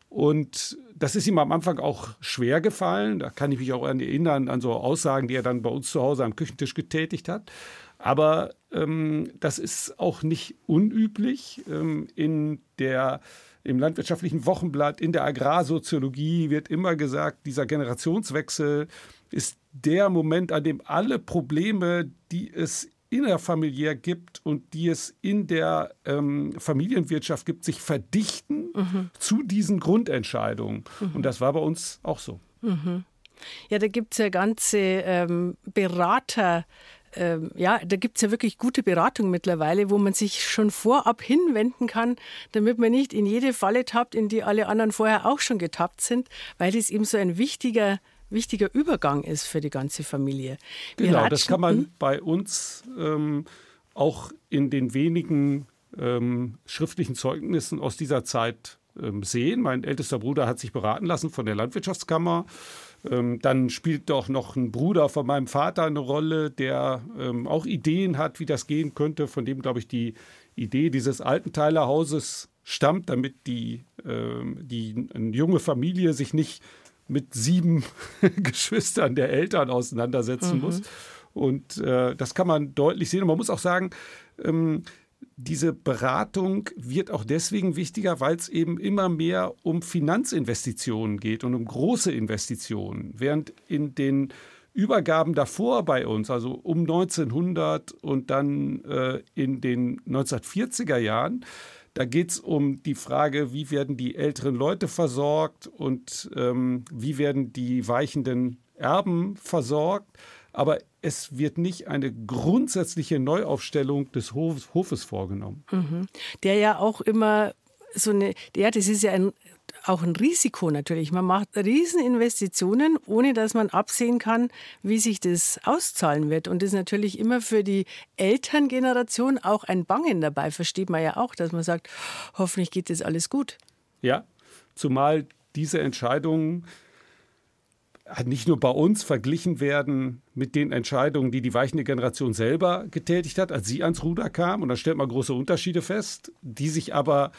[0.09, 3.19] Und das ist ihm am Anfang auch schwer gefallen.
[3.19, 6.01] Da kann ich mich auch erinnern, an so Aussagen, die er dann bei uns zu
[6.01, 7.51] Hause am Küchentisch getätigt hat.
[7.97, 11.63] Aber ähm, das ist auch nicht unüblich.
[11.69, 13.19] Ähm, in der,
[13.63, 18.87] Im landwirtschaftlichen Wochenblatt, in der Agrarsoziologie wird immer gesagt, dieser Generationswechsel
[19.31, 25.47] ist der Moment, an dem alle Probleme, die es innerfamiliär gibt und die es in
[25.47, 29.09] der ähm, Familienwirtschaft gibt, sich verdichten mhm.
[29.19, 30.83] zu diesen Grundentscheidungen.
[30.99, 31.11] Mhm.
[31.15, 32.39] Und das war bei uns auch so.
[32.61, 33.03] Mhm.
[33.69, 36.65] Ja, da gibt es ja ganze ähm, Berater.
[37.15, 41.21] Ähm, ja, da gibt es ja wirklich gute Beratung mittlerweile, wo man sich schon vorab
[41.21, 42.17] hinwenden kann,
[42.51, 46.01] damit man nicht in jede Falle tappt, in die alle anderen vorher auch schon getappt
[46.01, 50.57] sind, weil es eben so ein wichtiger wichtiger Übergang ist für die ganze Familie.
[50.97, 53.45] Wir genau, das kann man bei uns ähm,
[53.93, 59.61] auch in den wenigen ähm, schriftlichen Zeugnissen aus dieser Zeit ähm, sehen.
[59.61, 62.45] Mein ältester Bruder hat sich beraten lassen von der Landwirtschaftskammer.
[63.09, 67.65] Ähm, dann spielt doch noch ein Bruder von meinem Vater eine Rolle, der ähm, auch
[67.65, 70.15] Ideen hat, wie das gehen könnte, von dem, glaube ich, die
[70.55, 76.63] Idee dieses Altenteilerhauses stammt, damit die, ähm, die junge Familie sich nicht
[77.07, 77.83] mit sieben
[78.37, 80.61] Geschwistern der Eltern auseinandersetzen mhm.
[80.61, 80.81] muss.
[81.33, 83.21] Und äh, das kann man deutlich sehen.
[83.21, 83.89] Und man muss auch sagen,
[84.43, 84.83] ähm,
[85.37, 91.55] diese Beratung wird auch deswegen wichtiger, weil es eben immer mehr um Finanzinvestitionen geht und
[91.55, 93.13] um große Investitionen.
[93.17, 94.29] Während in den
[94.73, 101.45] Übergaben davor bei uns, also um 1900 und dann äh, in den 1940er Jahren,
[101.95, 107.17] da geht es um die Frage, wie werden die älteren Leute versorgt und ähm, wie
[107.17, 110.17] werden die weichenden Erben versorgt.
[110.51, 115.63] Aber es wird nicht eine grundsätzliche Neuaufstellung des Hofes vorgenommen.
[115.71, 116.07] Mhm.
[116.43, 117.53] Der ja auch immer
[117.93, 119.31] so eine, ja, das ist ja ein
[119.87, 121.11] auch ein Risiko natürlich.
[121.11, 124.49] Man macht Rieseninvestitionen, ohne dass man absehen kann,
[124.83, 126.47] wie sich das auszahlen wird.
[126.47, 127.85] Und das ist natürlich immer für die
[128.17, 130.51] Elterngeneration auch ein Bangen dabei.
[130.51, 131.89] Versteht man ja auch, dass man sagt,
[132.37, 133.57] hoffentlich geht das alles gut.
[134.01, 134.25] Ja,
[134.75, 136.65] zumal diese Entscheidungen
[138.25, 143.39] nicht nur bei uns verglichen werden mit den Entscheidungen, die die weichende Generation selber getätigt
[143.39, 144.61] hat, als sie ans Ruder kam.
[144.61, 147.31] Und da stellt man große Unterschiede fest, die sich aber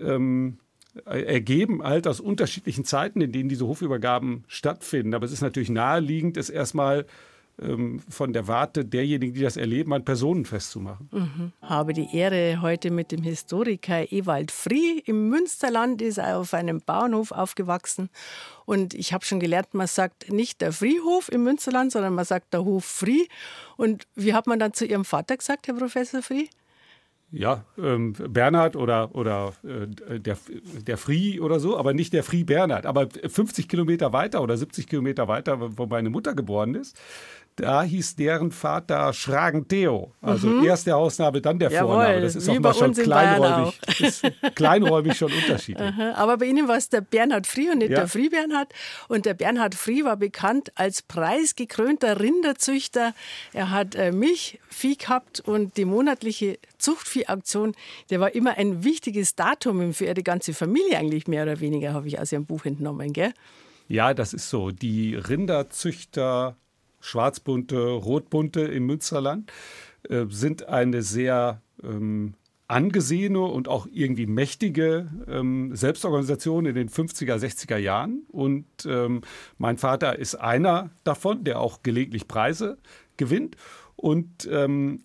[0.00, 0.58] ähm,
[1.04, 5.14] ergeben halt aus unterschiedlichen Zeiten, in denen diese Hofübergaben stattfinden.
[5.14, 7.06] Aber es ist natürlich naheliegend, es erstmal
[7.60, 11.08] ähm, von der Warte derjenigen, die das erleben, an Personen festzumachen.
[11.10, 11.52] Mhm.
[11.62, 16.80] Habe die Ehre, heute mit dem Historiker Ewald Frie im Münsterland, ist er auf einem
[16.80, 18.10] Bauernhof aufgewachsen.
[18.66, 22.52] Und ich habe schon gelernt, man sagt nicht der Friehof im Münsterland, sondern man sagt
[22.52, 23.26] der Hof Frie.
[23.76, 26.50] Und wie hat man dann zu Ihrem Vater gesagt, Herr Professor Frie?
[27.32, 30.36] Ja, ähm, Bernhard oder, oder äh, der,
[30.86, 32.86] der Frie oder so, aber nicht der Frie Bernhard.
[32.86, 36.98] Aber 50 Kilometer weiter oder 70 Kilometer weiter, wo meine Mutter geboren ist,
[37.56, 40.12] da hieß deren Vater Schragen Theo.
[40.20, 40.64] Also mhm.
[40.64, 42.20] erst der Hausname, dann der Jawohl, Vorname.
[42.20, 43.80] Das ist auch mal schon kleinräumig,
[44.54, 45.94] kleinräumig schon unterschiedlich.
[46.14, 48.00] Aber bei Ihnen war es der Bernhard Frie und nicht ja.
[48.00, 48.72] der Frie Bernhard.
[49.08, 53.14] Und der Bernhard Frie war bekannt als preisgekrönter Rinderzüchter.
[53.54, 57.74] Er hat äh, Milchvieh gehabt und die monatliche Zuchtviehaktion,
[58.10, 62.06] der war immer ein wichtiges Datum für die ganze Familie eigentlich mehr oder weniger, habe
[62.06, 63.32] ich aus Ihrem Buch entnommen, gell?
[63.88, 64.70] Ja, das ist so.
[64.72, 66.56] Die Rinderzüchter
[67.06, 69.50] schwarzbunte, rotbunte im Münsterland,
[70.08, 72.34] äh, sind eine sehr ähm,
[72.68, 78.24] angesehene und auch irgendwie mächtige ähm, Selbstorganisation in den 50er, 60er Jahren.
[78.28, 79.20] Und ähm,
[79.56, 82.78] mein Vater ist einer davon, der auch gelegentlich Preise
[83.16, 83.56] gewinnt.
[83.94, 85.02] Und ähm,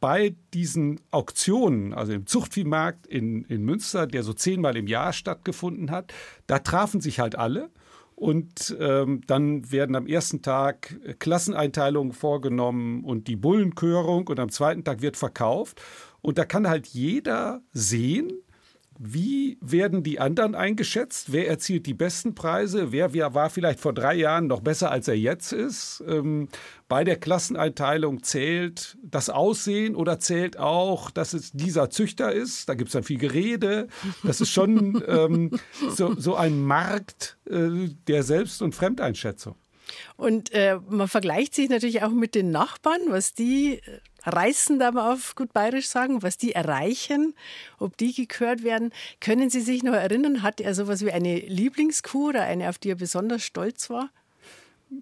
[0.00, 5.90] bei diesen Auktionen, also im Zuchtviehmarkt in, in Münster, der so zehnmal im Jahr stattgefunden
[5.90, 6.12] hat,
[6.46, 7.70] da trafen sich halt alle.
[8.16, 14.84] Und ähm, dann werden am ersten Tag Klasseneinteilungen vorgenommen und die Bullenkörung und am zweiten
[14.84, 15.82] Tag wird verkauft.
[16.20, 18.32] Und da kann halt jeder sehen,
[18.98, 21.32] wie werden die anderen eingeschätzt?
[21.32, 22.92] Wer erzielt die besten Preise?
[22.92, 26.02] Wer, wer war vielleicht vor drei Jahren noch besser, als er jetzt ist?
[26.06, 26.48] Ähm,
[26.88, 32.68] bei der Klasseneinteilung zählt das Aussehen oder zählt auch, dass es dieser Züchter ist?
[32.68, 33.88] Da gibt es dann viel Gerede.
[34.22, 35.50] Das ist schon ähm,
[35.90, 39.56] so, so ein Markt äh, der Selbst- und Fremdeinschätzung.
[40.16, 44.94] Und äh, man vergleicht sich natürlich auch mit den Nachbarn, was die äh, reißen, darf
[44.94, 47.34] man auf gut bayerisch sagen, was die erreichen,
[47.78, 48.90] ob die gekürt werden.
[49.20, 52.90] Können Sie sich noch erinnern, hatte er sowas wie eine Lieblingskuh oder eine, auf die
[52.90, 54.10] er besonders stolz war?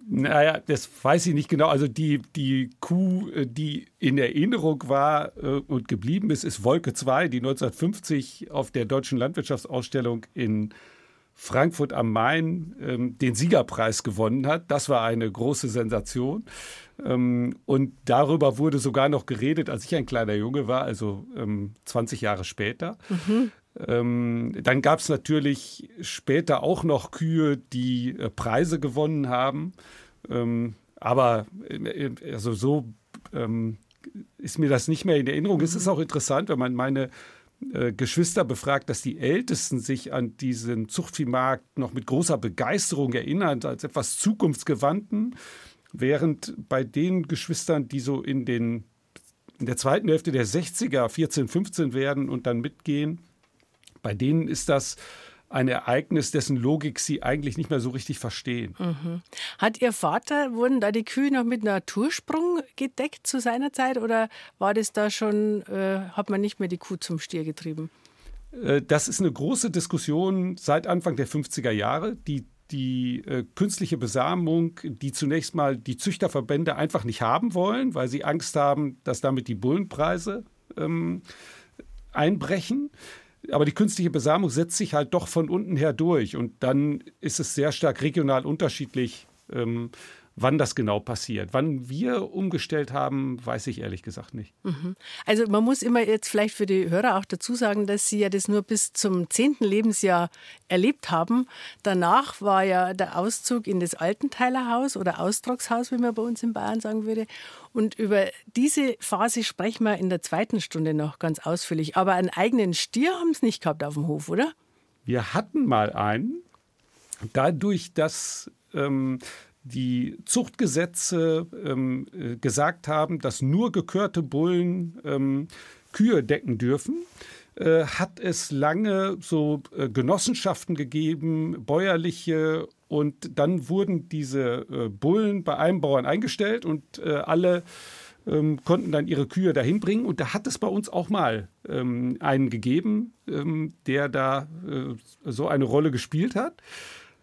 [0.09, 1.67] Naja, das weiß ich nicht genau.
[1.67, 6.93] Also die, die Kuh, äh, die in Erinnerung war äh, und geblieben ist, ist Wolke
[6.93, 10.73] 2, die 1950 auf der Deutschen Landwirtschaftsausstellung in
[11.33, 14.69] Frankfurt am Main ähm, den Siegerpreis gewonnen hat.
[14.69, 16.45] Das war eine große Sensation.
[17.03, 21.73] Ähm, und darüber wurde sogar noch geredet, als ich ein kleiner Junge war, also ähm,
[21.85, 22.97] 20 Jahre später.
[23.09, 23.51] Mhm.
[23.87, 29.73] Ähm, dann gab es natürlich später auch noch Kühe, die äh, Preise gewonnen haben.
[30.29, 32.85] Ähm, aber äh, also so
[33.33, 33.77] ähm,
[34.37, 35.57] ist mir das nicht mehr in Erinnerung.
[35.57, 35.63] Mhm.
[35.63, 37.09] Es ist auch interessant, wenn man meine
[37.73, 43.61] äh, Geschwister befragt, dass die Ältesten sich an diesen Zuchtviehmarkt noch mit großer Begeisterung erinnern,
[43.63, 45.35] als etwas Zukunftsgewandten,
[45.91, 48.83] während bei den Geschwistern, die so in, den,
[49.59, 53.19] in der zweiten Hälfte der 60er 14, 15 werden und dann mitgehen,
[54.01, 54.97] bei denen ist das
[55.53, 58.75] ein Ereignis, dessen Logik sie eigentlich nicht mehr so richtig verstehen.
[58.79, 59.21] Mhm.
[59.59, 64.29] Hat Ihr Vater, wurden da die Kühe noch mit Natursprung gedeckt zu seiner Zeit oder
[64.57, 67.91] war das da schon, äh, hat man nicht mehr die Kuh zum Stier getrieben?
[68.63, 72.15] Äh, das ist eine große Diskussion seit Anfang der 50er Jahre.
[72.15, 78.07] Die die äh, künstliche Besamung, die zunächst mal die Züchterverbände einfach nicht haben wollen, weil
[78.07, 80.43] sie Angst haben, dass damit die Bullenpreise
[80.75, 81.21] ähm,
[82.13, 82.89] einbrechen
[83.51, 86.35] aber die künstliche Besamung setzt sich halt doch von unten her durch.
[86.35, 89.91] Und dann ist es sehr stark regional unterschiedlich, ähm,
[90.35, 91.49] wann das genau passiert.
[91.51, 94.53] Wann wir umgestellt haben, weiß ich ehrlich gesagt nicht.
[94.63, 94.95] Mhm.
[95.25, 98.29] Also man muss immer jetzt vielleicht für die Hörer auch dazu sagen, dass sie ja
[98.29, 100.29] das nur bis zum zehnten Lebensjahr
[100.67, 101.47] erlebt haben.
[101.83, 106.53] Danach war ja der Auszug in das Altenteilerhaus oder Austragshaus, wie man bei uns in
[106.53, 107.27] Bayern sagen würde.
[107.71, 111.95] Und über diese Phase sprechen wir in der zweiten Stunde noch ganz ausführlich.
[111.95, 114.53] Aber einen eigenen Stier haben sie nicht gehabt auf dem Hof, oder?
[115.05, 116.41] Wir hatten mal einen.
[117.33, 119.19] Dadurch, dass ähm,
[119.63, 125.47] die Zuchtgesetze ähm, äh, gesagt haben, dass nur gekörte Bullen ähm,
[125.91, 127.05] Kühe decken dürfen,
[127.55, 135.43] äh, hat es lange so äh, Genossenschaften gegeben, bäuerliche, und dann wurden diese äh, Bullen
[135.43, 137.63] bei einem Bauern eingestellt und äh, alle
[138.27, 140.05] ähm, konnten dann ihre Kühe dahin bringen.
[140.05, 144.93] Und da hat es bei uns auch mal ähm, einen gegeben, ähm, der da äh,
[145.25, 146.61] so eine Rolle gespielt hat.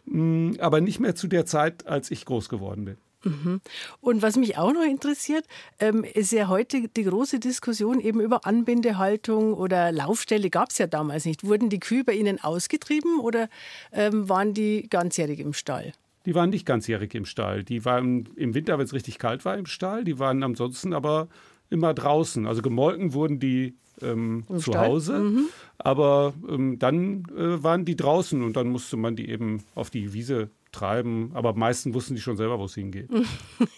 [0.05, 2.97] Mm, aber nicht mehr zu der Zeit, als ich groß geworden bin.
[3.25, 3.61] Mhm.
[4.01, 5.45] Und was mich auch noch interessiert,
[5.79, 10.87] ähm, ist ja heute die große Diskussion eben über Anbindehaltung oder Laufstelle gab es ja
[10.87, 11.45] damals nicht.
[11.45, 13.49] Wurden die Kühe bei Ihnen ausgetrieben oder
[13.93, 15.93] ähm, waren die ganzjährig im Stall?
[16.27, 17.65] Die waren nicht ganzjährig im Stall.
[17.65, 20.05] Die waren im Winter, wenn es richtig kalt war, im Stall.
[20.05, 21.29] Die waren ansonsten aber
[21.71, 22.47] immer draußen.
[22.47, 24.89] Also gemolken wurden die ähm, zu Stall?
[24.89, 25.47] Hause, mhm.
[25.79, 30.13] aber ähm, dann äh, waren die draußen und dann musste man die eben auf die
[30.13, 31.31] Wiese treiben.
[31.35, 33.09] Aber meisten wussten die schon selber, wo es hingeht.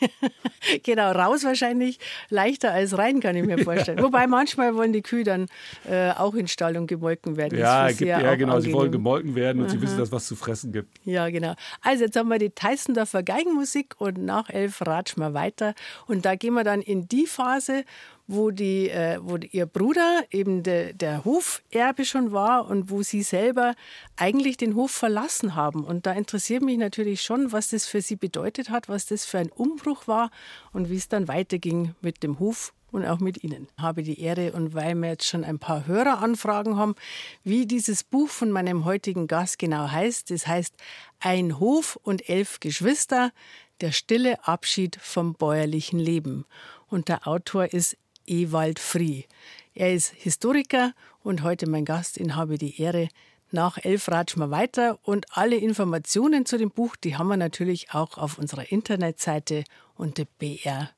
[0.83, 3.99] genau, raus wahrscheinlich leichter als rein, kann ich mir vorstellen.
[3.99, 4.05] Ja.
[4.13, 5.47] Wobei manchmal wollen die Kühe dann
[5.89, 7.59] äh, auch in Stall und gemolken werden.
[7.59, 8.73] Ja, gibt, ja, ja genau, angenehm.
[8.73, 9.73] sie wollen gemolken werden und Aha.
[9.73, 10.89] sie wissen, dass es was zu fressen gibt.
[11.05, 11.55] Ja, genau.
[11.81, 15.75] Also jetzt haben wir die Teissendorfer Geigenmusik und nach elf ratschen wir weiter.
[16.07, 17.85] Und da gehen wir dann in die Phase,
[18.27, 23.23] wo, die, äh, wo ihr Bruder eben de, der Hoferbe schon war und wo sie
[23.23, 23.75] selber
[24.17, 25.85] eigentlich den Hof verlassen haben.
[25.85, 29.39] Und da interessiert mich natürlich schon, was das für sie bedeutet hat, was das für
[29.39, 30.31] ein Umbruch war
[30.73, 33.69] und wie es dann weiterging mit dem Hof und auch mit Ihnen.
[33.79, 36.95] Habe die Ehre und weil wir jetzt schon ein paar Höreranfragen haben,
[37.43, 40.31] wie dieses Buch von meinem heutigen Gast genau heißt.
[40.31, 40.75] Das heißt
[41.19, 43.33] Ein Hof und elf Geschwister,
[43.81, 46.45] der stille Abschied vom bäuerlichen Leben.
[46.87, 49.27] Und der Autor ist Ewald Frie.
[49.75, 53.09] Er ist Historiker und heute mein Gast in Habe die Ehre.
[53.51, 57.93] Nach elf ratschen wir weiter und alle Informationen zu dem Buch, die haben wir natürlich
[57.93, 60.93] auch auf unserer Internetseite unter br-heimat.de.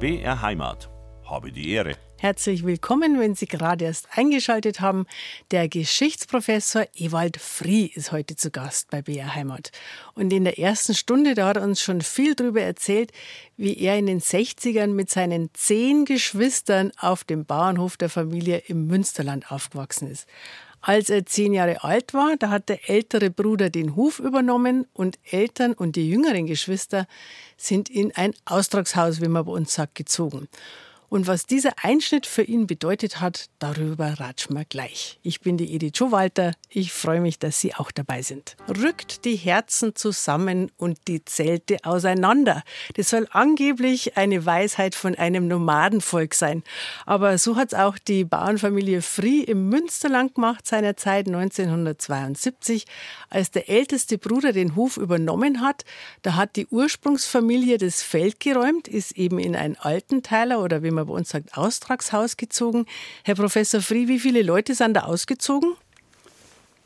[0.00, 0.99] BR Heimat.
[1.30, 1.94] Habe die Ehre.
[2.18, 5.06] Herzlich willkommen, wenn Sie gerade erst eingeschaltet haben.
[5.52, 9.70] Der Geschichtsprofessor Ewald Frie ist heute zu Gast bei BR Heimat.
[10.14, 13.12] Und in der ersten Stunde, da hat er uns schon viel darüber erzählt,
[13.56, 18.88] wie er in den 60ern mit seinen zehn Geschwistern auf dem Bauernhof der Familie im
[18.88, 20.26] Münsterland aufgewachsen ist.
[20.80, 25.20] Als er zehn Jahre alt war, da hat der ältere Bruder den Hof übernommen und
[25.30, 27.06] Eltern und die jüngeren Geschwister
[27.56, 30.48] sind in ein Austragshaus, wie man bei uns sagt, gezogen.
[31.10, 35.18] Und was dieser Einschnitt für ihn bedeutet hat, darüber ratschen wir gleich.
[35.24, 36.52] Ich bin die Edith Schowalter.
[36.68, 38.56] Ich freue mich, dass Sie auch dabei sind.
[38.80, 42.62] Rückt die Herzen zusammen und die Zelte auseinander.
[42.94, 46.62] Das soll angeblich eine Weisheit von einem Nomadenvolk sein.
[47.06, 52.86] Aber so hat es auch die Bauernfamilie Frie im Münsterland gemacht seinerzeit 1972,
[53.30, 55.84] als der älteste Bruder den Hof übernommen hat.
[56.22, 60.99] Da hat die Ursprungsfamilie das Feld geräumt, ist eben in einen Altenteiler oder wie man
[61.04, 62.86] bei uns sagt, Austragshaus gezogen.
[63.24, 65.74] Herr Professor Frie, wie viele Leute sind da ausgezogen?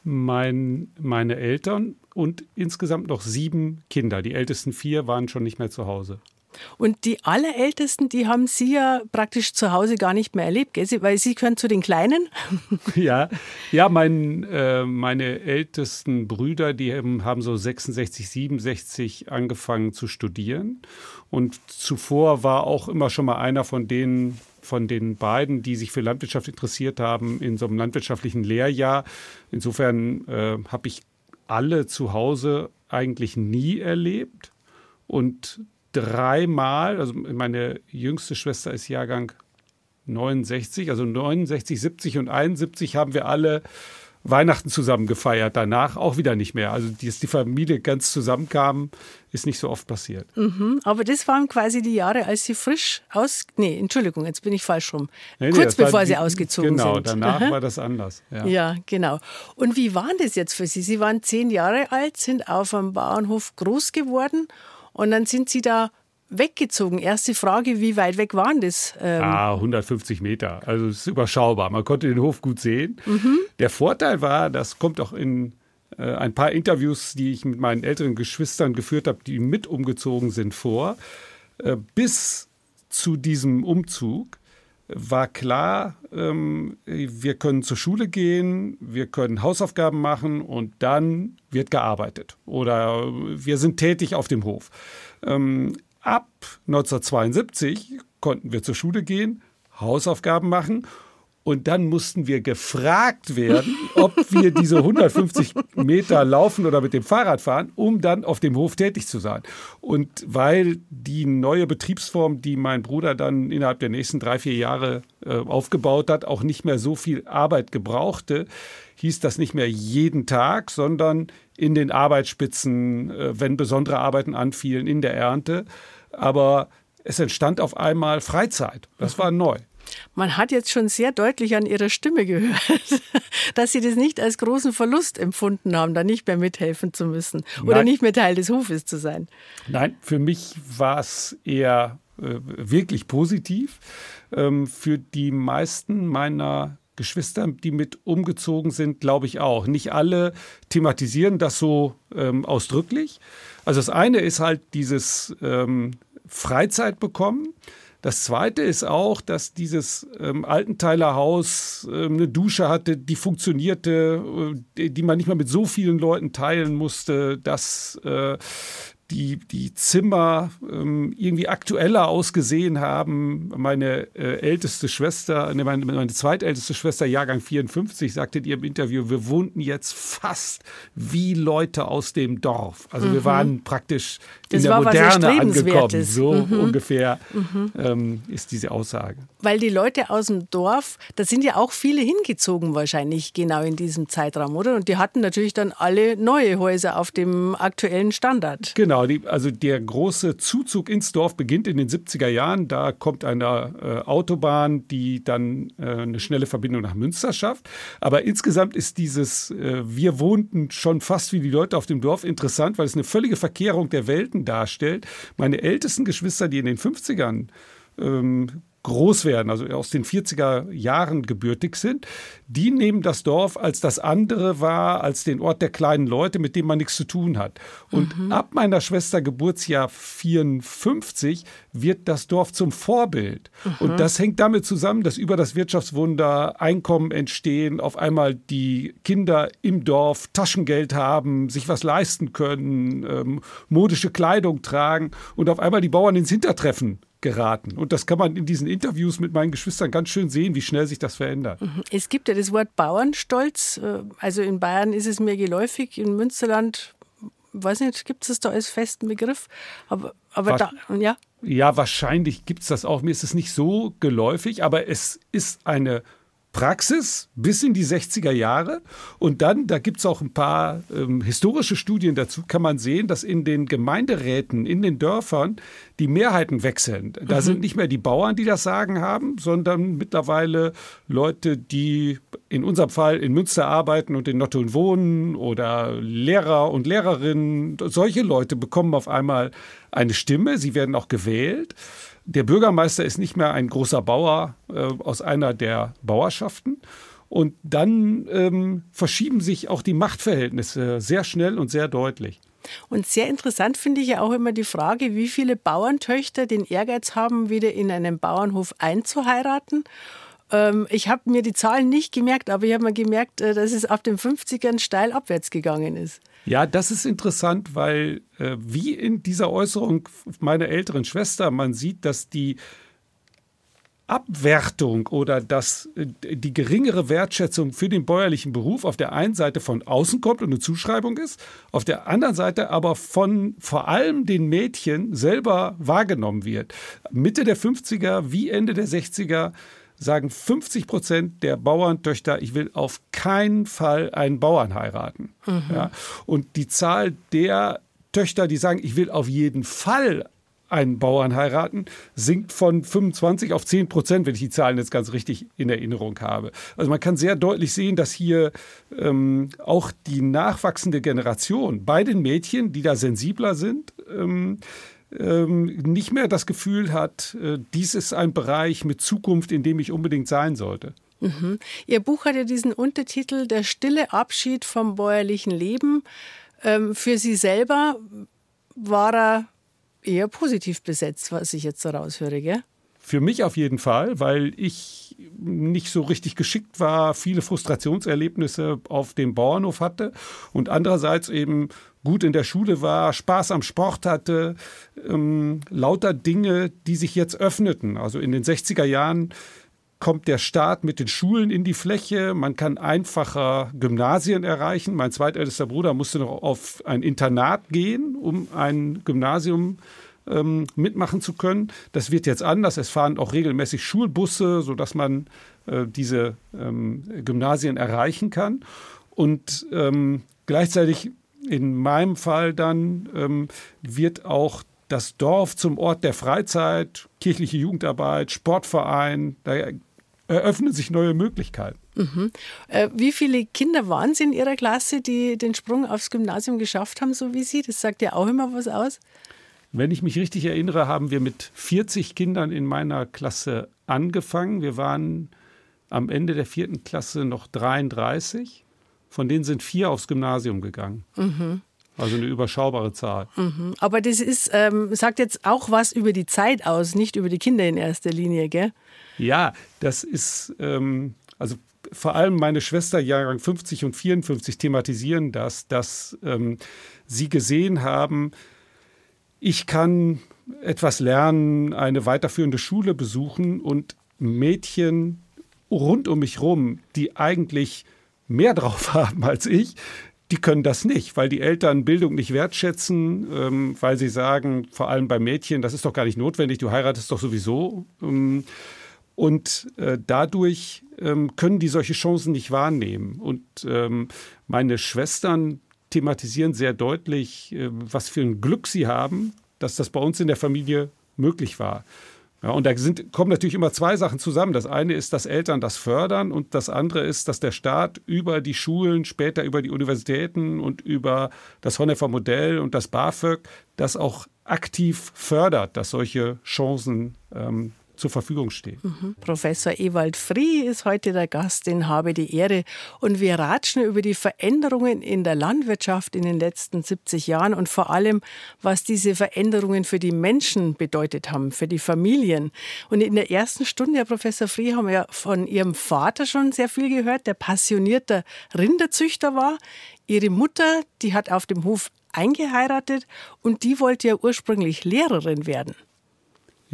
[0.03, 4.23] Mein, meine Eltern und insgesamt noch sieben Kinder.
[4.23, 6.21] Die ältesten vier waren schon nicht mehr zu Hause.
[6.79, 10.87] Und die Allerältesten, die haben Sie ja praktisch zu Hause gar nicht mehr erlebt, gell?
[11.01, 12.29] weil Sie gehören zu den Kleinen.
[12.95, 13.29] Ja,
[13.73, 20.83] ja mein, äh, meine ältesten Brüder, die haben so 66, 67 angefangen zu studieren.
[21.31, 25.91] Und zuvor war auch immer schon mal einer von denen, von den beiden, die sich
[25.91, 29.05] für Landwirtschaft interessiert haben, in so einem landwirtschaftlichen Lehrjahr.
[29.51, 31.03] Insofern äh, habe ich
[31.47, 34.53] alle zu Hause eigentlich nie erlebt.
[35.07, 35.61] Und
[35.95, 39.33] dreimal, also meine jüngste Schwester ist Jahrgang
[40.07, 43.63] 69, also 69, 70 und 71 haben wir alle
[44.25, 45.55] Weihnachten zusammen gefeiert.
[45.55, 46.73] Danach auch wieder nicht mehr.
[46.73, 48.91] Also, dass die Familie ganz zusammenkam,
[49.33, 50.27] ist nicht so oft passiert.
[50.35, 53.47] Mhm, aber das waren quasi die Jahre, als Sie frisch aus.
[53.57, 55.09] Nee, Entschuldigung, jetzt bin ich falsch rum.
[55.39, 57.05] Nee, nee, Kurz bevor die, Sie ausgezogen genau, sind.
[57.05, 57.51] Genau, danach Aha.
[57.51, 58.23] war das anders.
[58.31, 58.47] Ja.
[58.47, 59.21] ja, genau.
[59.57, 60.81] Und wie war das jetzt für Sie?
[60.81, 64.49] Sie waren zehn Jahre alt, sind auf einem Bauernhof groß geworden
[64.95, 65.91] und dann sind Sie da
[66.31, 66.99] weggezogen.
[66.99, 68.95] Erste Frage, wie weit weg waren das?
[69.01, 70.67] Ähm ah, 150 Meter.
[70.67, 71.71] Also es ist überschaubar.
[71.71, 72.97] Man konnte den Hof gut sehen.
[73.05, 73.39] Mhm.
[73.59, 75.53] Der Vorteil war, das kommt auch in
[75.99, 80.31] äh, ein paar Interviews, die ich mit meinen älteren Geschwistern geführt habe, die mit umgezogen
[80.31, 80.97] sind, vor.
[81.59, 82.49] Äh, bis
[82.89, 84.39] zu diesem Umzug
[84.89, 91.71] war klar, ähm, wir können zur Schule gehen, wir können Hausaufgaben machen und dann wird
[91.71, 94.71] gearbeitet oder wir sind tätig auf dem Hof.
[95.25, 95.75] Ähm,
[96.05, 96.29] Ab
[96.67, 99.43] 1972 konnten wir zur Schule gehen,
[99.81, 100.87] Hausaufgaben machen
[101.45, 107.03] und dann mussten wir gefragt werden, ob wir diese 150 Meter laufen oder mit dem
[107.03, 109.43] Fahrrad fahren, um dann auf dem Hof tätig zu sein.
[109.81, 115.03] Und weil die neue Betriebsform, die mein Bruder dann innerhalb der nächsten drei, vier Jahre
[115.25, 118.47] äh, aufgebaut hat, auch nicht mehr so viel Arbeit gebrauchte,
[118.97, 124.87] hieß das nicht mehr jeden Tag, sondern in den Arbeitsspitzen, äh, wenn besondere Arbeiten anfielen,
[124.87, 125.65] in der Ernte
[126.17, 126.69] aber
[127.05, 128.89] es entstand auf einmal Freizeit.
[128.99, 129.59] Das war neu.
[130.15, 133.03] Man hat jetzt schon sehr deutlich an Ihrer Stimme gehört,
[133.55, 137.45] dass Sie das nicht als großen Verlust empfunden haben, da nicht mehr mithelfen zu müssen
[137.63, 137.85] oder Nein.
[137.87, 139.29] nicht mehr Teil des Hofes zu sein.
[139.69, 143.79] Nein, für mich war es eher äh, wirklich positiv.
[144.33, 149.67] Ähm, für die meisten meiner Geschwister, die mit umgezogen sind, glaube ich auch.
[149.67, 150.33] Nicht alle
[150.69, 153.19] thematisieren das so ähm, ausdrücklich.
[153.65, 155.93] Also das eine ist halt dieses ähm,
[156.27, 157.49] Freizeit bekommen.
[158.05, 164.23] Das zweite ist auch, dass dieses ähm, Altenteiler Haus äh, eine Dusche hatte, die funktionierte,
[164.77, 168.37] äh, die man nicht mal mit so vielen Leuten teilen musste, dass äh,
[169.15, 173.49] die, die Zimmer ähm, irgendwie aktueller ausgesehen haben.
[173.57, 179.09] Meine äh, älteste Schwester, ne, meine, meine zweitälteste Schwester, Jahrgang 54, sagte in ihrem Interview,
[179.09, 180.65] wir wohnten jetzt fast
[180.97, 182.89] wie Leute aus dem Dorf.
[182.91, 183.13] Also mhm.
[183.13, 184.19] wir waren praktisch
[184.51, 186.03] in das der Moderne angekommen.
[186.03, 186.61] So mhm.
[186.61, 187.73] ungefähr mhm.
[187.79, 189.17] Ähm, ist diese Aussage.
[189.41, 193.77] Weil die Leute aus dem Dorf, da sind ja auch viele hingezogen wahrscheinlich genau in
[193.77, 194.75] diesem Zeitraum, oder?
[194.75, 198.75] Und die hatten natürlich dann alle neue Häuser auf dem aktuellen Standard.
[198.75, 199.04] Genau.
[199.07, 202.69] Genau, die, also der große Zuzug ins Dorf beginnt in den 70er Jahren.
[202.69, 207.69] Da kommt eine äh, Autobahn, die dann äh, eine schnelle Verbindung nach Münster schafft.
[208.01, 212.25] Aber insgesamt ist dieses äh, Wir wohnten schon fast wie die Leute auf dem Dorf
[212.25, 215.07] interessant, weil es eine völlige Verkehrung der Welten darstellt.
[215.37, 217.49] Meine ältesten Geschwister, die in den 50ern
[217.99, 222.07] ähm, groß werden, also aus den 40er Jahren gebürtig sind,
[222.47, 226.55] die nehmen das Dorf als das andere wahr, als den Ort der kleinen Leute, mit
[226.55, 227.59] dem man nichts zu tun hat.
[227.91, 228.31] Und mhm.
[228.31, 233.51] ab meiner Schwester Geburtsjahr 54 wird das Dorf zum Vorbild.
[233.65, 233.75] Mhm.
[233.81, 239.49] Und das hängt damit zusammen, dass über das Wirtschaftswunder Einkommen entstehen, auf einmal die Kinder
[239.63, 245.81] im Dorf Taschengeld haben, sich was leisten können, ähm, modische Kleidung tragen und auf einmal
[245.81, 247.79] die Bauern ins Hintertreffen geraten.
[247.79, 250.87] Und das kann man in diesen Interviews mit meinen Geschwistern ganz schön sehen, wie schnell
[250.87, 251.61] sich das verändert.
[251.61, 251.83] Mhm.
[251.91, 253.79] Es gibt ja das Wort Bauernstolz.
[253.79, 256.95] Äh, also in Bayern ist es mir geläufig, in Münsterland,
[257.55, 259.49] weiß nicht, gibt es das da als festen Begriff?
[259.89, 261.17] Aber, aber da, ja.
[261.41, 263.01] Ja, wahrscheinlich gibt es das auch.
[263.01, 266.03] Mir ist es nicht so geläufig, aber es ist eine
[266.55, 268.81] Praxis bis in die 60er Jahre.
[269.19, 273.09] Und dann, da gibt es auch ein paar ähm, historische Studien dazu, kann man sehen,
[273.09, 275.57] dass in den Gemeinderäten, in den Dörfern
[275.99, 277.13] die Mehrheiten wechseln.
[277.21, 277.41] Da mhm.
[277.41, 280.73] sind nicht mehr die Bauern, die das Sagen haben, sondern mittlerweile
[281.09, 286.87] Leute, die in unserem Fall in Münster arbeiten und in Notteln wohnen oder Lehrer und
[286.87, 287.79] Lehrerinnen.
[287.81, 289.51] Solche Leute bekommen auf einmal
[289.91, 291.75] eine Stimme, sie werden auch gewählt.
[292.27, 296.81] Der Bürgermeister ist nicht mehr ein großer Bauer äh, aus einer der Bauerschaften.
[297.29, 302.41] Und dann ähm, verschieben sich auch die Machtverhältnisse sehr schnell und sehr deutlich.
[302.89, 307.15] Und sehr interessant finde ich ja auch immer die Frage, wie viele Bauerntöchter den Ehrgeiz
[307.15, 309.85] haben, wieder in einen Bauernhof einzuheiraten.
[310.51, 313.73] Ähm, ich habe mir die Zahlen nicht gemerkt, aber ich habe mir gemerkt, äh, dass
[313.73, 316.21] es ab den 50ern steil abwärts gegangen ist.
[316.47, 320.09] Ja, das ist interessant, weil äh, wie in dieser Äußerung
[320.41, 322.57] meiner älteren Schwester man sieht, dass die
[324.07, 329.61] Abwertung oder dass äh, die geringere Wertschätzung für den bäuerlichen Beruf auf der einen Seite
[329.61, 331.43] von außen kommt und eine Zuschreibung ist,
[331.73, 336.75] auf der anderen Seite aber von vor allem den Mädchen selber wahrgenommen wird.
[337.11, 339.53] Mitte der 50er wie Ende der 60er
[339.97, 345.35] sagen 50 Prozent der Bauerntöchter, ich will auf keinen Fall einen Bauern heiraten.
[345.47, 345.63] Mhm.
[345.73, 345.91] Ja,
[346.27, 347.81] und die Zahl der
[348.13, 350.29] Töchter, die sagen, ich will auf jeden Fall
[350.69, 351.85] einen Bauern heiraten,
[352.17, 356.19] sinkt von 25 auf 10 Prozent, wenn ich die Zahlen jetzt ganz richtig in Erinnerung
[356.21, 356.51] habe.
[356.77, 358.51] Also man kann sehr deutlich sehen, dass hier
[358.99, 364.59] ähm, auch die nachwachsende Generation bei den Mädchen, die da sensibler sind, ähm,
[365.19, 369.93] nicht mehr das Gefühl hat, äh, dies ist ein Bereich mit Zukunft, in dem ich
[369.93, 370.95] unbedingt sein sollte.
[371.21, 371.59] Mhm.
[371.87, 376.03] Ihr Buch hat ja diesen Untertitel Der stille Abschied vom bäuerlichen Leben.
[376.63, 377.97] Ähm, für Sie selber
[378.75, 379.49] war er
[380.03, 382.63] eher positiv besetzt, was ich jetzt daraus höre, gell?
[382.99, 389.13] Für mich auf jeden Fall, weil ich nicht so richtig geschickt war, viele Frustrationserlebnisse auf
[389.13, 390.13] dem Bauernhof hatte
[390.53, 391.69] und andererseits eben
[392.05, 394.55] gut in der Schule war, Spaß am Sport hatte,
[395.09, 397.97] ähm, lauter Dinge, die sich jetzt öffneten.
[397.97, 399.35] Also in den 60er Jahren
[399.99, 402.35] kommt der Staat mit den Schulen in die Fläche.
[402.35, 404.95] Man kann einfacher Gymnasien erreichen.
[404.95, 409.79] Mein zweitältester Bruder musste noch auf ein Internat gehen, um ein Gymnasium
[410.27, 411.73] ähm, mitmachen zu können.
[411.93, 412.77] Das wird jetzt anders.
[412.77, 415.27] Es fahren auch regelmäßig Schulbusse, sodass man
[415.67, 418.61] äh, diese ähm, Gymnasien erreichen kann.
[419.11, 421.13] Und ähm, gleichzeitig
[421.49, 423.49] in meinem Fall dann ähm,
[423.83, 429.55] wird auch das Dorf zum Ort der Freizeit, kirchliche Jugendarbeit, Sportverein, da
[430.29, 431.79] eröffnen sich neue Möglichkeiten.
[431.95, 432.33] Mhm.
[432.69, 437.01] Äh, wie viele Kinder waren es in Ihrer Klasse, die den Sprung aufs Gymnasium geschafft
[437.01, 437.63] haben, so wie Sie?
[437.63, 439.01] Das sagt ja auch immer was aus.
[439.73, 444.63] Wenn ich mich richtig erinnere, haben wir mit 40 Kindern in meiner Klasse angefangen.
[444.63, 445.31] Wir waren
[445.91, 448.64] am Ende der vierten Klasse noch 33.
[449.15, 451.05] Von denen sind vier aufs Gymnasium gegangen.
[451.15, 451.61] Mhm.
[451.97, 453.29] Also eine überschaubare Zahl.
[453.37, 453.75] Mhm.
[453.79, 457.39] Aber das ist, ähm, sagt jetzt auch was über die Zeit aus, nicht über die
[457.39, 458.73] Kinder in erster Linie, gell?
[459.17, 461.55] Ja, das ist, ähm, also
[461.93, 466.59] vor allem meine Schwester Jahrgang 50 und 54 thematisieren das, dass ähm,
[467.07, 468.33] sie gesehen haben,
[469.39, 470.19] ich kann
[470.61, 475.23] etwas lernen, eine weiterführende Schule besuchen und Mädchen
[475.71, 477.85] rund um mich rum, die eigentlich
[478.29, 479.75] mehr drauf haben als ich,
[480.31, 484.89] die können das nicht, weil die Eltern Bildung nicht wertschätzen, ähm, weil sie sagen, vor
[484.89, 487.87] allem bei Mädchen, das ist doch gar nicht notwendig, du heiratest doch sowieso.
[488.03, 488.45] Ähm,
[489.15, 493.21] und äh, dadurch ähm, können die solche Chancen nicht wahrnehmen.
[493.21, 494.09] Und ähm,
[494.49, 495.61] meine Schwestern
[495.91, 500.27] thematisieren sehr deutlich, äh, was für ein Glück sie haben, dass das bei uns in
[500.27, 501.85] der Familie möglich war.
[502.45, 504.53] Ja, und da sind, kommen natürlich immer zwei Sachen zusammen.
[504.53, 508.43] Das eine ist, dass Eltern das fördern und das andere ist, dass der Staat über
[508.43, 511.31] die Schulen, später über die Universitäten und über
[511.63, 518.11] das Honecker Modell und das BAföG das auch aktiv fördert, dass solche Chancen ähm, zur
[518.11, 518.79] Verfügung stehen.
[518.83, 519.17] Mhm.
[519.21, 522.65] Professor Ewald Frie ist heute der Gast in Habe die Ehre
[523.01, 527.69] und wir ratschen über die Veränderungen in der Landwirtschaft in den letzten 70 Jahren und
[527.69, 528.21] vor allem,
[528.63, 532.51] was diese Veränderungen für die Menschen bedeutet haben, für die Familien.
[532.91, 536.69] Und in der ersten Stunde, Herr Professor Frie, haben wir von Ihrem Vater schon sehr
[536.69, 538.25] viel gehört, der passionierter
[538.57, 539.59] Rinderzüchter war.
[540.07, 543.07] Ihre Mutter, die hat auf dem Hof eingeheiratet
[543.43, 545.75] und die wollte ja ursprünglich Lehrerin werden.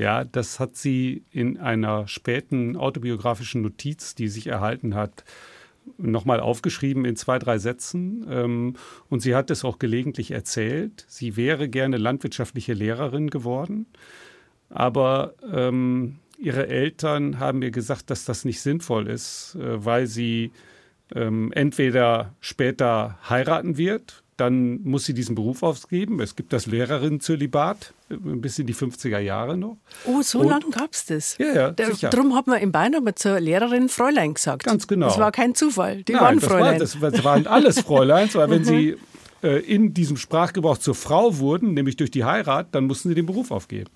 [0.00, 5.24] Ja, das hat sie in einer späten autobiografischen Notiz, die sich erhalten hat,
[5.98, 8.26] nochmal aufgeschrieben in zwei, drei Sätzen.
[8.30, 8.76] Ähm,
[9.10, 11.04] und sie hat es auch gelegentlich erzählt.
[11.06, 13.84] Sie wäre gerne landwirtschaftliche Lehrerin geworden.
[14.70, 20.50] Aber ähm, ihre Eltern haben mir gesagt, dass das nicht sinnvoll ist, äh, weil sie
[21.14, 26.20] ähm, entweder später heiraten wird, dann muss sie diesen Beruf aufgeben.
[26.20, 29.76] Es gibt das Lehrerinnenzölibat äh, bis in die 50er Jahre noch.
[30.06, 31.38] Oh, so lange gab es das?
[31.38, 32.10] Ja, ja, Der, sicher.
[32.10, 34.64] Darum hat man in Bayern aber zur Lehrerin Fräulein gesagt.
[34.64, 35.06] Ganz genau.
[35.08, 36.02] Das war kein Zufall.
[36.04, 36.78] Die Nein, waren das, war, Fräulein.
[36.78, 38.96] das, das waren alles Fräuleins, weil wenn sie
[39.42, 43.26] äh, in diesem Sprachgebrauch zur Frau wurden, nämlich durch die Heirat, dann mussten sie den
[43.26, 43.90] Beruf aufgeben.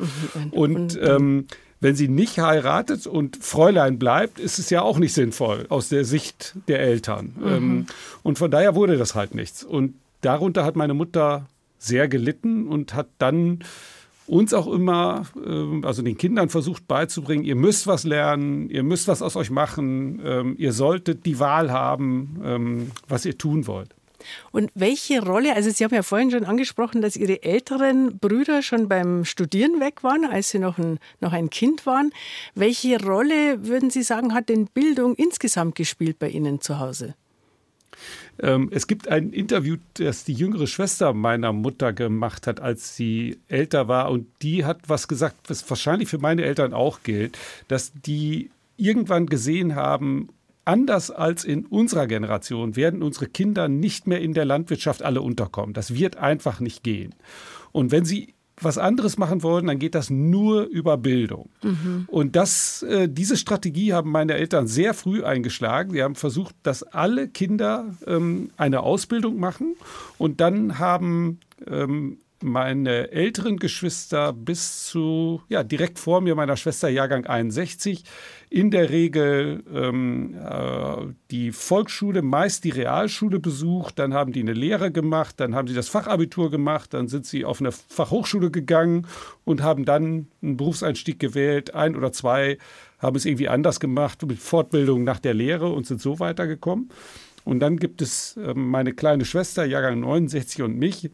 [0.50, 1.46] Und ähm,
[1.80, 6.04] wenn sie nicht heiratet und Fräulein bleibt, ist es ja auch nicht sinnvoll aus der
[6.04, 7.34] Sicht der Eltern.
[7.44, 7.86] Ähm,
[8.22, 9.64] und von daher wurde das halt nichts.
[9.64, 9.94] Und
[10.24, 11.46] darunter hat meine Mutter
[11.78, 13.64] sehr gelitten und hat dann
[14.26, 19.06] uns auch immer, ähm, also den Kindern versucht beizubringen, ihr müsst was lernen, ihr müsst
[19.08, 23.94] was aus euch machen, ähm, ihr solltet die Wahl haben, ähm, was ihr tun wollt.
[24.52, 28.88] Und welche Rolle, also Sie haben ja vorhin schon angesprochen, dass Ihre älteren Brüder schon
[28.88, 32.10] beim Studieren weg waren, als Sie noch ein, noch ein Kind waren.
[32.54, 37.14] Welche Rolle, würden Sie sagen, hat denn Bildung insgesamt gespielt bei Ihnen zu Hause?
[38.40, 43.38] Ähm, es gibt ein Interview, das die jüngere Schwester meiner Mutter gemacht hat, als sie
[43.48, 44.10] älter war.
[44.10, 49.26] Und die hat was gesagt, was wahrscheinlich für meine Eltern auch gilt, dass die irgendwann
[49.26, 50.28] gesehen haben,
[50.64, 55.74] anders als in unserer Generation werden unsere Kinder nicht mehr in der Landwirtschaft alle unterkommen.
[55.74, 57.14] Das wird einfach nicht gehen.
[57.72, 61.48] Und wenn sie was anderes machen wollen, dann geht das nur über Bildung.
[62.06, 65.92] Und das, äh, diese Strategie haben meine Eltern sehr früh eingeschlagen.
[65.92, 69.76] Sie haben versucht, dass alle Kinder ähm, eine Ausbildung machen.
[70.18, 76.88] Und dann haben ähm, meine älteren Geschwister bis zu, ja, direkt vor mir, meiner Schwester
[76.88, 78.04] Jahrgang 61,
[78.50, 84.52] in der Regel ähm, äh, die Volksschule, meist die Realschule besucht, dann haben die eine
[84.52, 89.06] Lehre gemacht, dann haben sie das Fachabitur gemacht, dann sind sie auf eine Fachhochschule gegangen
[89.44, 91.74] und haben dann einen Berufseinstieg gewählt.
[91.74, 92.58] Ein oder zwei
[92.98, 96.90] haben es irgendwie anders gemacht mit Fortbildung nach der Lehre und sind so weitergekommen.
[97.44, 101.10] Und dann gibt es äh, meine kleine Schwester, Jahrgang 69 und mich,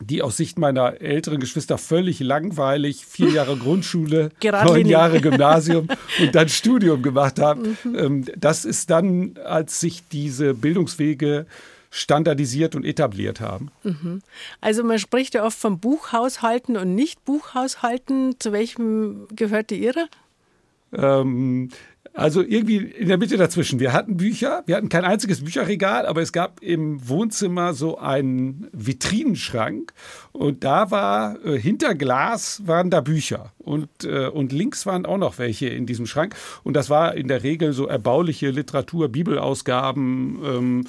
[0.00, 5.88] die aus Sicht meiner älteren Geschwister völlig langweilig vier Jahre Grundschule, neun Jahre Gymnasium
[6.20, 7.78] und dann Studium gemacht haben.
[7.96, 11.46] Ähm, Das ist dann, als sich diese Bildungswege
[11.90, 13.70] standardisiert und etabliert haben.
[14.60, 18.34] Also man spricht ja oft vom Buchhaushalten und nicht Buchhaushalten.
[18.40, 20.08] Zu welchem gehörte Ihre?
[20.92, 21.70] Ähm,
[22.14, 23.80] also irgendwie in der Mitte dazwischen.
[23.80, 28.68] Wir hatten Bücher, wir hatten kein einziges Bücherregal, aber es gab im Wohnzimmer so einen
[28.72, 29.92] Vitrinenschrank
[30.30, 35.18] und da war äh, hinter Glas waren da Bücher und, äh, und links waren auch
[35.18, 40.38] noch welche in diesem Schrank und das war in der Regel so erbauliche Literatur, Bibelausgaben,
[40.44, 40.84] ähm,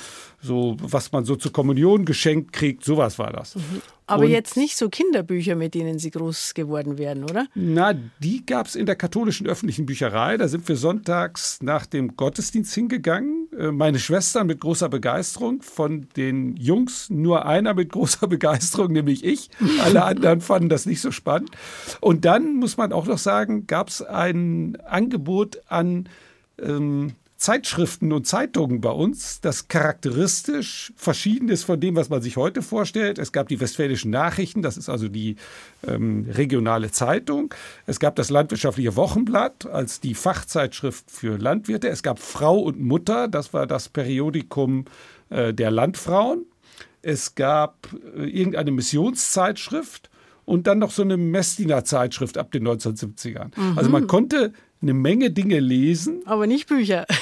[0.46, 3.56] so was man so zur Kommunion geschenkt kriegt, sowas war das.
[4.08, 7.48] Aber Und- jetzt nicht so Kinderbücher, mit denen Sie groß geworden wären, oder?
[7.56, 10.38] Na, die gab es in der katholischen öffentlichen Bücherei.
[10.38, 13.48] Da sind wir sonntags nach dem Gottesdienst hingegangen.
[13.58, 15.64] Äh, Meine Schwestern mit großer Begeisterung.
[15.64, 19.50] Von den Jungs nur einer mit großer Begeisterung, nämlich ich.
[19.84, 21.50] Alle anderen fanden das nicht so spannend.
[22.00, 26.08] Und dann muss man auch noch sagen, gab es ein Angebot an
[26.62, 27.14] ähm,
[27.46, 32.64] Zeitschriften und Zeitungen bei uns, das charakteristisch verschieden ist von dem, was man sich heute
[32.64, 33.20] vorstellt.
[33.20, 35.36] Es gab die Westfälischen Nachrichten, das ist also die
[35.86, 37.54] ähm, regionale Zeitung.
[37.86, 41.88] Es gab das Landwirtschaftliche Wochenblatt als die Fachzeitschrift für Landwirte.
[41.88, 44.86] Es gab Frau und Mutter, das war das Periodikum
[45.30, 46.48] äh, der Landfrauen.
[47.04, 50.10] Es gab äh, irgendeine Missionszeitschrift
[50.46, 53.52] und dann noch so eine Messdiener-Zeitschrift ab den 1970ern.
[53.76, 54.52] Also man konnte
[54.82, 56.22] eine Menge Dinge lesen.
[56.26, 57.06] Aber nicht Bücher.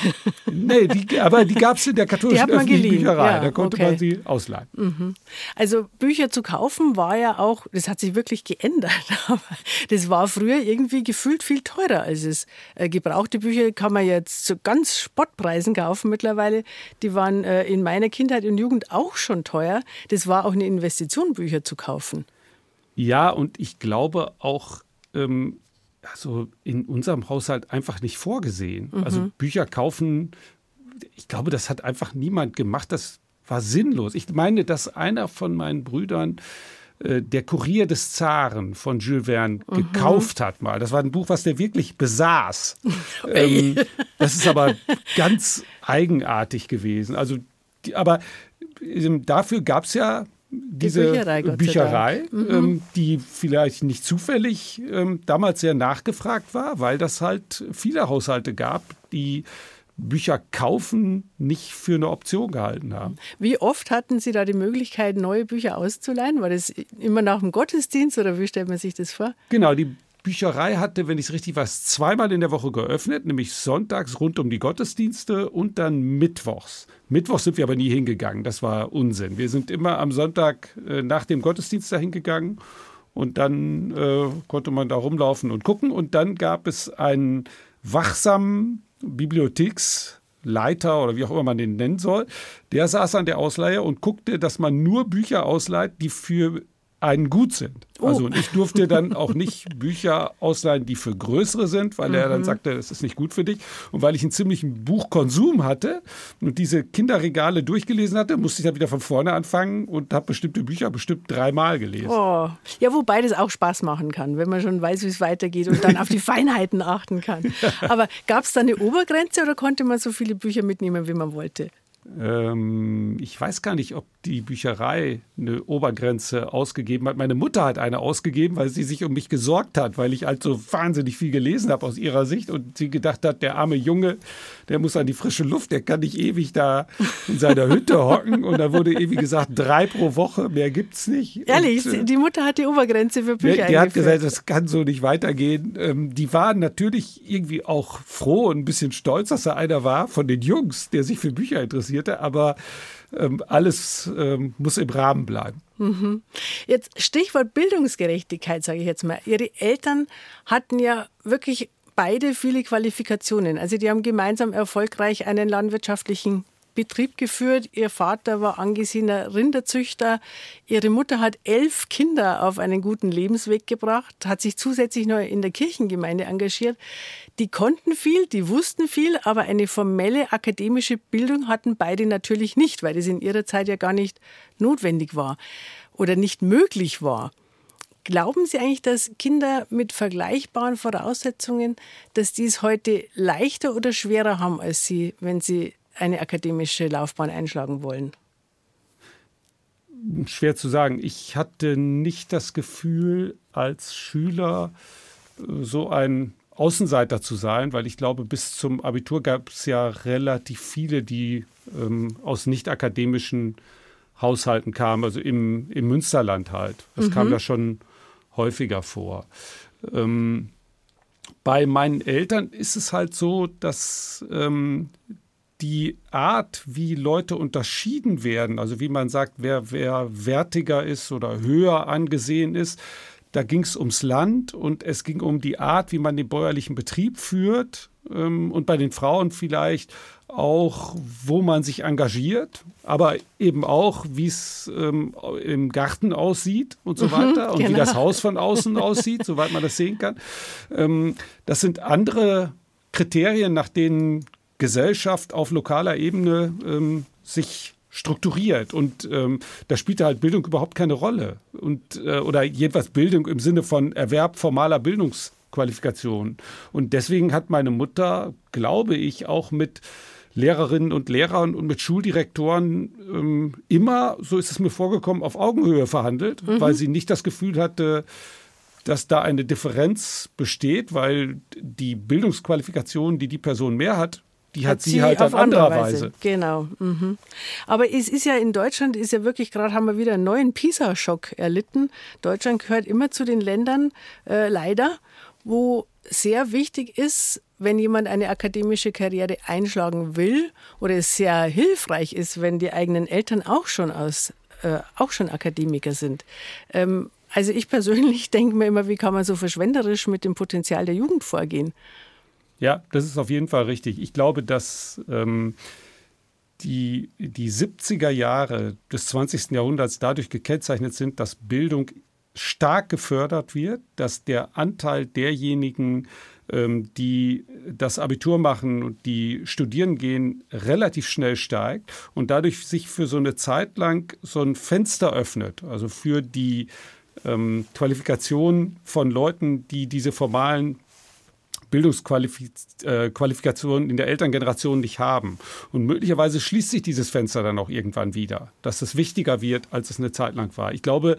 [0.56, 3.32] Nee, die, aber die gab es in der katholischen hat man öffentlichen Bücherei.
[3.32, 3.86] ja, da konnte okay.
[3.86, 5.16] man sie ausleihen.
[5.56, 8.92] Also Bücher zu kaufen war ja auch, das hat sich wirklich geändert,
[9.28, 9.42] aber
[9.90, 12.46] das war früher irgendwie gefühlt viel teurer als es.
[12.76, 16.64] Äh, gebrauchte Bücher kann man jetzt zu ganz Spottpreisen kaufen mittlerweile.
[17.02, 19.82] Die waren äh, in meiner Kindheit und Jugend auch schon teuer.
[20.10, 22.26] Das war auch eine Investition, Bücher zu kaufen.
[22.96, 24.84] Ja, und ich glaube auch,
[25.16, 25.60] ähm,
[26.12, 28.92] also in unserem Haushalt einfach nicht vorgesehen.
[29.04, 30.32] Also Bücher kaufen,
[31.16, 32.92] ich glaube, das hat einfach niemand gemacht.
[32.92, 34.16] Das war sinnlos.
[34.16, 36.38] Ich meine, dass einer von meinen Brüdern
[37.00, 40.80] äh, der Kurier des Zaren von Jules Verne gekauft hat mal.
[40.80, 42.78] Das war ein Buch, was der wirklich besaß.
[43.28, 43.76] ähm,
[44.18, 44.76] das ist aber
[45.16, 47.16] ganz eigenartig gewesen.
[47.16, 47.38] Also,
[47.86, 48.20] die, aber
[48.82, 55.62] ähm, dafür gab es ja diese Bücherei, Bücherei ähm, die vielleicht nicht zufällig ähm, damals
[55.62, 59.44] sehr nachgefragt war, weil das halt viele Haushalte gab, die
[59.98, 63.16] Bücher kaufen nicht für eine Option gehalten haben.
[63.40, 66.42] Wie oft hatten Sie da die Möglichkeit, neue Bücher auszuleihen?
[66.42, 69.36] War das immer nach dem Gottesdienst oder wie stellt man sich das vor?
[69.50, 73.54] Genau, die Bücherei hatte, wenn ich es richtig weiß, zweimal in der Woche geöffnet, nämlich
[73.54, 76.88] sonntags rund um die Gottesdienste und dann mittwochs.
[77.10, 79.38] Mittwochs sind wir aber nie hingegangen, das war Unsinn.
[79.38, 82.60] Wir sind immer am Sonntag äh, nach dem Gottesdienst dahin gegangen
[83.14, 87.44] und dann äh, konnte man da rumlaufen und gucken und dann gab es einen
[87.84, 92.28] wachsamen Bibliotheksleiter oder wie auch immer man den nennen soll,
[92.72, 96.62] der saß an der Ausleihe und guckte, dass man nur Bücher ausleiht, die für
[97.04, 97.86] einen gut sind.
[98.00, 98.08] Oh.
[98.08, 102.16] Also und ich durfte dann auch nicht Bücher ausleihen, die für größere sind, weil mhm.
[102.16, 102.46] er dann mhm.
[102.46, 103.60] sagte, das ist nicht gut für dich.
[103.92, 106.02] Und weil ich einen ziemlichen Buchkonsum hatte
[106.42, 110.64] und diese Kinderregale durchgelesen hatte, musste ich dann wieder von vorne anfangen und habe bestimmte
[110.64, 112.10] Bücher bestimmt dreimal gelesen.
[112.10, 112.50] Oh.
[112.80, 115.84] Ja, wobei das auch Spaß machen kann, wenn man schon weiß, wie es weitergeht und
[115.84, 117.54] dann auf die Feinheiten achten kann.
[117.82, 121.34] Aber gab es da eine Obergrenze oder konnte man so viele Bücher mitnehmen, wie man
[121.34, 121.70] wollte?
[122.20, 127.18] Ähm, ich weiß gar nicht, ob die Bücherei eine Obergrenze ausgegeben hat.
[127.18, 130.44] Meine Mutter hat eine ausgegeben, weil sie sich um mich gesorgt hat, weil ich halt
[130.44, 134.18] so wahnsinnig viel gelesen habe aus ihrer Sicht und sie gedacht hat, der arme Junge,
[134.70, 136.88] der muss an die frische Luft, der kann nicht ewig da
[137.28, 138.44] in seiner Hütte hocken.
[138.44, 141.48] Und da wurde ewig gesagt, drei pro Woche, mehr gibt's nicht.
[141.48, 143.66] Ehrlich, und, äh, die Mutter hat die Obergrenze für Bücher.
[143.66, 145.78] Die, die hat gesagt, das kann so nicht weitergehen.
[145.78, 150.08] Ähm, die waren natürlich irgendwie auch froh und ein bisschen stolz, dass da einer war
[150.08, 151.62] von den Jungs, der sich für Bücher
[151.94, 152.56] interessierte, aber
[153.16, 155.62] ähm, alles ähm, muss im Rahmen bleiben.
[155.78, 156.24] Mhm.
[156.68, 159.20] Jetzt Stichwort Bildungsgerechtigkeit, sage ich jetzt mal.
[159.26, 160.08] Ihre Eltern
[160.46, 163.58] hatten ja wirklich beide viele Qualifikationen.
[163.58, 166.44] Also die haben gemeinsam erfolgreich einen landwirtschaftlichen
[166.76, 167.70] Betrieb geführt.
[167.74, 170.20] Ihr Vater war angesehener Rinderzüchter.
[170.66, 175.42] Ihre Mutter hat elf Kinder auf einen guten Lebensweg gebracht, hat sich zusätzlich noch in
[175.42, 176.78] der Kirchengemeinde engagiert.
[177.40, 182.84] Die konnten viel, die wussten viel, aber eine formelle akademische Bildung hatten beide natürlich nicht,
[182.84, 184.20] weil das in ihrer Zeit ja gar nicht
[184.60, 185.38] notwendig war
[185.94, 187.32] oder nicht möglich war.
[188.04, 191.78] Glauben Sie eigentlich, dass Kinder mit vergleichbaren Voraussetzungen,
[192.14, 197.30] dass die es heute leichter oder schwerer haben als Sie, wenn sie eine akademische Laufbahn
[197.30, 198.12] einschlagen wollen?
[200.26, 201.00] Schwer zu sagen.
[201.02, 204.74] Ich hatte nicht das Gefühl, als Schüler
[205.40, 209.88] äh, so ein Außenseiter zu sein, weil ich glaube, bis zum Abitur gab es ja
[209.88, 213.56] relativ viele, die ähm, aus nicht akademischen
[214.22, 216.86] Haushalten kamen, also im, im Münsterland halt.
[216.96, 217.12] Das mhm.
[217.12, 217.80] kam da schon
[218.38, 219.26] häufiger vor.
[219.92, 220.50] Ähm,
[221.44, 224.90] bei meinen Eltern ist es halt so, dass ähm,
[225.62, 231.40] die Art, wie Leute unterschieden werden, also wie man sagt, wer, wer wertiger ist oder
[231.40, 232.82] höher angesehen ist,
[233.32, 236.76] da ging es ums Land und es ging um die Art, wie man den bäuerlichen
[236.76, 239.94] Betrieb führt ähm, und bei den Frauen vielleicht
[240.28, 240.96] auch,
[241.26, 247.08] wo man sich engagiert, aber eben auch, wie es ähm, im Garten aussieht und so
[247.08, 247.70] mhm, weiter und genau.
[247.70, 250.18] wie das Haus von außen aussieht, soweit man das sehen kann.
[250.76, 252.54] Ähm, das sind andere
[252.92, 254.26] Kriterien, nach denen
[254.64, 258.74] Gesellschaft auf lokaler Ebene ähm, sich strukturiert.
[258.74, 261.36] Und ähm, da spielt halt Bildung überhaupt keine Rolle.
[261.52, 266.38] Und äh, oder jedenfalls Bildung im Sinne von Erwerb formaler Bildungsqualifikation.
[266.72, 269.82] Und deswegen hat meine Mutter, glaube ich, auch mit
[270.34, 275.88] Lehrerinnen und Lehrern und mit Schuldirektoren ähm, immer, so ist es mir vorgekommen, auf Augenhöhe
[275.88, 276.62] verhandelt, mhm.
[276.62, 278.06] weil sie nicht das Gefühl hatte,
[278.86, 284.24] dass da eine Differenz besteht, weil die Bildungsqualifikation, die die Person mehr hat,
[284.56, 285.94] die hat, hat sie halt auf andere Weise.
[285.94, 286.12] Weise.
[286.22, 286.68] Genau.
[286.80, 287.18] Mhm.
[287.68, 290.54] Aber es ist ja in Deutschland, ist ja wirklich gerade, haben wir wieder einen neuen
[290.54, 291.90] PISA-Schock erlitten.
[292.22, 293.92] Deutschland gehört immer zu den Ländern,
[294.30, 294.98] äh, leider,
[295.44, 302.14] wo sehr wichtig ist, wenn jemand eine akademische Karriere einschlagen will oder es sehr hilfreich
[302.14, 304.34] ist, wenn die eigenen Eltern auch schon aus
[304.64, 306.26] äh, auch schon Akademiker sind.
[306.74, 310.86] Ähm, also ich persönlich denke mir immer, wie kann man so verschwenderisch mit dem Potenzial
[310.86, 311.74] der Jugend vorgehen?
[312.64, 314.02] Ja, das ist auf jeden Fall richtig.
[314.02, 315.56] Ich glaube, dass ähm,
[316.62, 319.52] die, die 70er Jahre des 20.
[319.52, 321.92] Jahrhunderts dadurch gekennzeichnet sind, dass Bildung
[322.36, 326.08] stark gefördert wird, dass der Anteil derjenigen,
[326.50, 332.88] ähm, die das Abitur machen und die studieren gehen, relativ schnell steigt und dadurch sich
[332.88, 336.68] für so eine Zeit lang so ein Fenster öffnet, also für die
[337.26, 340.80] ähm, Qualifikation von Leuten, die diese formalen
[341.74, 345.40] Bildungsqualifikationen in der Elterngeneration nicht haben.
[345.72, 349.90] Und möglicherweise schließt sich dieses Fenster dann auch irgendwann wieder, dass es wichtiger wird, als
[349.90, 350.72] es eine Zeit lang war.
[350.72, 351.18] Ich glaube,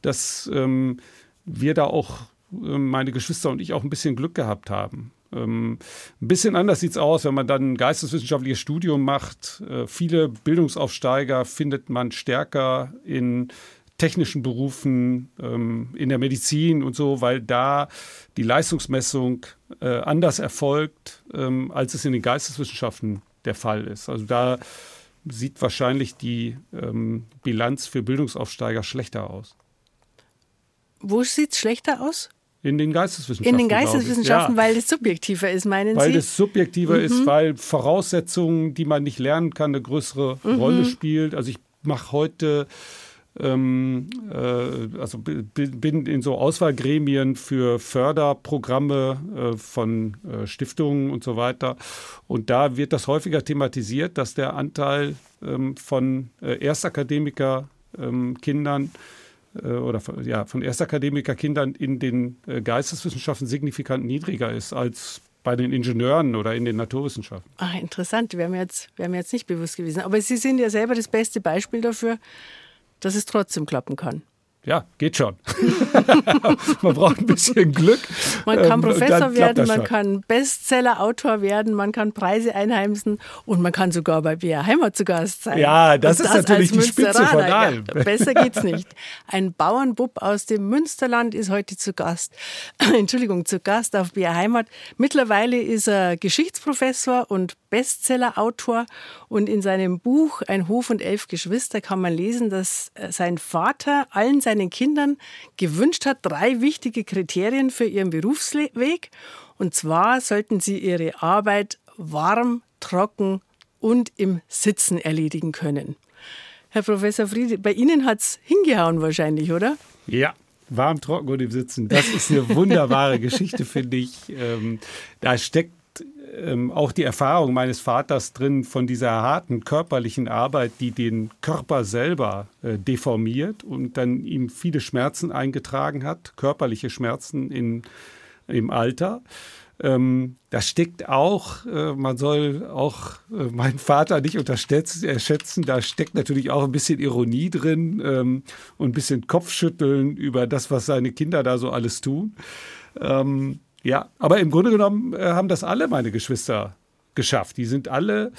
[0.00, 0.96] dass ähm,
[1.44, 2.22] wir da auch,
[2.52, 5.12] äh, meine Geschwister und ich, auch ein bisschen Glück gehabt haben.
[5.32, 5.78] Ähm,
[6.20, 9.62] ein bisschen anders sieht es aus, wenn man dann ein geisteswissenschaftliches Studium macht.
[9.70, 13.52] Äh, viele Bildungsaufsteiger findet man stärker in
[14.02, 17.86] technischen Berufen, ähm, in der Medizin und so, weil da
[18.36, 19.46] die Leistungsmessung
[19.80, 24.08] äh, anders erfolgt, ähm, als es in den Geisteswissenschaften der Fall ist.
[24.08, 24.58] Also da
[25.24, 29.54] sieht wahrscheinlich die ähm, Bilanz für Bildungsaufsteiger schlechter aus.
[30.98, 32.28] Wo sieht es schlechter aus?
[32.64, 33.54] In den Geisteswissenschaften.
[33.54, 34.62] In den Geisteswissenschaften, ja.
[34.62, 36.14] weil es subjektiver ist, meinen weil Sie?
[36.14, 37.04] Weil es subjektiver mhm.
[37.04, 40.54] ist, weil Voraussetzungen, die man nicht lernen kann, eine größere mhm.
[40.56, 41.36] Rolle spielt.
[41.36, 42.66] Also ich mache heute
[43.40, 51.36] ähm, äh, also bin in so Auswahlgremien für Förderprogramme äh, von äh, Stiftungen und so
[51.36, 51.76] weiter.
[52.26, 58.90] Und da wird das häufiger thematisiert, dass der Anteil ähm, von äh, Erstakademiker-Kindern ähm,
[59.62, 65.72] äh, oder ja, von Erstakademikerkindern in den äh, Geisteswissenschaften signifikant niedriger ist als bei den
[65.72, 67.50] Ingenieuren oder in den Naturwissenschaften.
[67.56, 68.34] Ah, interessant.
[68.34, 70.02] Wäre mir, jetzt, wär mir jetzt nicht bewusst gewesen.
[70.02, 72.18] Aber Sie sind ja selber das beste Beispiel dafür,
[73.02, 74.22] dass es trotzdem klappen kann.
[74.64, 75.34] Ja, geht schon.
[76.82, 77.98] man braucht ein bisschen Glück.
[78.46, 79.84] Man kann ähm, Professor werden, man schon.
[79.84, 85.04] kann Bestseller-Autor werden, man kann Preise einheimsen und man kann sogar bei BR Heimat zu
[85.04, 85.58] Gast sein.
[85.58, 87.84] Ja, das und ist das natürlich die Spitze von allem.
[87.92, 88.86] Ja, besser geht's nicht.
[89.26, 92.32] Ein Bauernbub aus dem Münsterland ist heute zu Gast.
[92.94, 94.68] Entschuldigung, zu Gast auf BR Heimat.
[94.96, 98.86] Mittlerweile ist er Geschichtsprofessor und Bestseller-Autor
[99.28, 104.06] und in seinem Buch Ein Hof und elf Geschwister kann man lesen, dass sein Vater
[104.10, 105.16] allen seinen seinen Kindern
[105.56, 109.10] gewünscht hat, drei wichtige Kriterien für ihren Berufsweg.
[109.58, 113.40] Und zwar sollten sie ihre Arbeit warm, trocken
[113.80, 115.96] und im Sitzen erledigen können.
[116.68, 119.76] Herr Professor Friede, bei Ihnen hat es hingehauen wahrscheinlich, oder?
[120.06, 120.34] Ja,
[120.68, 121.88] warm, trocken und im Sitzen.
[121.88, 124.28] Das ist eine wunderbare Geschichte, finde ich.
[124.28, 124.78] Ähm,
[125.20, 125.72] da steckt
[126.32, 131.84] ähm, auch die Erfahrung meines Vaters drin von dieser harten körperlichen Arbeit, die den Körper
[131.84, 137.82] selber äh, deformiert und dann ihm viele Schmerzen eingetragen hat, körperliche Schmerzen in,
[138.48, 139.22] im Alter.
[139.80, 146.14] Ähm, da steckt auch, äh, man soll auch äh, meinen Vater nicht unterschätzen, da steckt
[146.14, 148.42] natürlich auch ein bisschen Ironie drin ähm,
[148.76, 152.36] und ein bisschen Kopfschütteln über das, was seine Kinder da so alles tun.
[153.00, 156.76] Ähm, ja, aber im Grunde genommen äh, haben das alle meine Geschwister
[157.14, 157.56] geschafft.
[157.56, 158.32] Die sind alle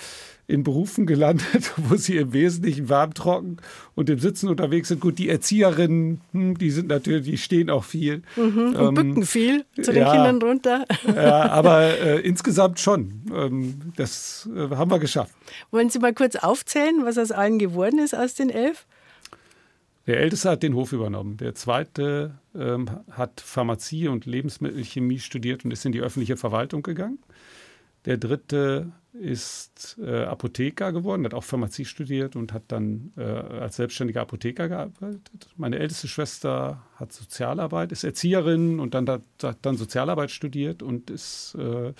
[0.45, 3.57] in Berufen gelandet, wo sie im Wesentlichen warm, trocken
[3.95, 4.99] und im Sitzen unterwegs sind.
[4.99, 8.23] Gut, die Erzieherinnen, hm, die sind natürlich, die stehen auch viel.
[8.35, 10.85] Mhm, und ähm, bücken viel zu den ja, Kindern runter.
[11.07, 13.23] Ja, aber äh, insgesamt schon.
[13.33, 15.33] Ähm, das äh, haben wir geschafft.
[15.71, 18.85] Wollen Sie mal kurz aufzählen, was aus allen geworden ist aus den elf?
[20.05, 21.37] Der Älteste hat den Hof übernommen.
[21.37, 27.19] Der Zweite ähm, hat Pharmazie und Lebensmittelchemie studiert und ist in die öffentliche Verwaltung gegangen.
[28.05, 33.77] Der Dritte ist äh, Apotheker geworden, hat auch Pharmazie studiert und hat dann äh, als
[33.77, 35.21] selbstständiger Apotheker gearbeitet.
[35.55, 41.11] Meine älteste Schwester hat Sozialarbeit, ist Erzieherin und dann hat, hat dann Sozialarbeit studiert und
[41.11, 41.93] ist äh,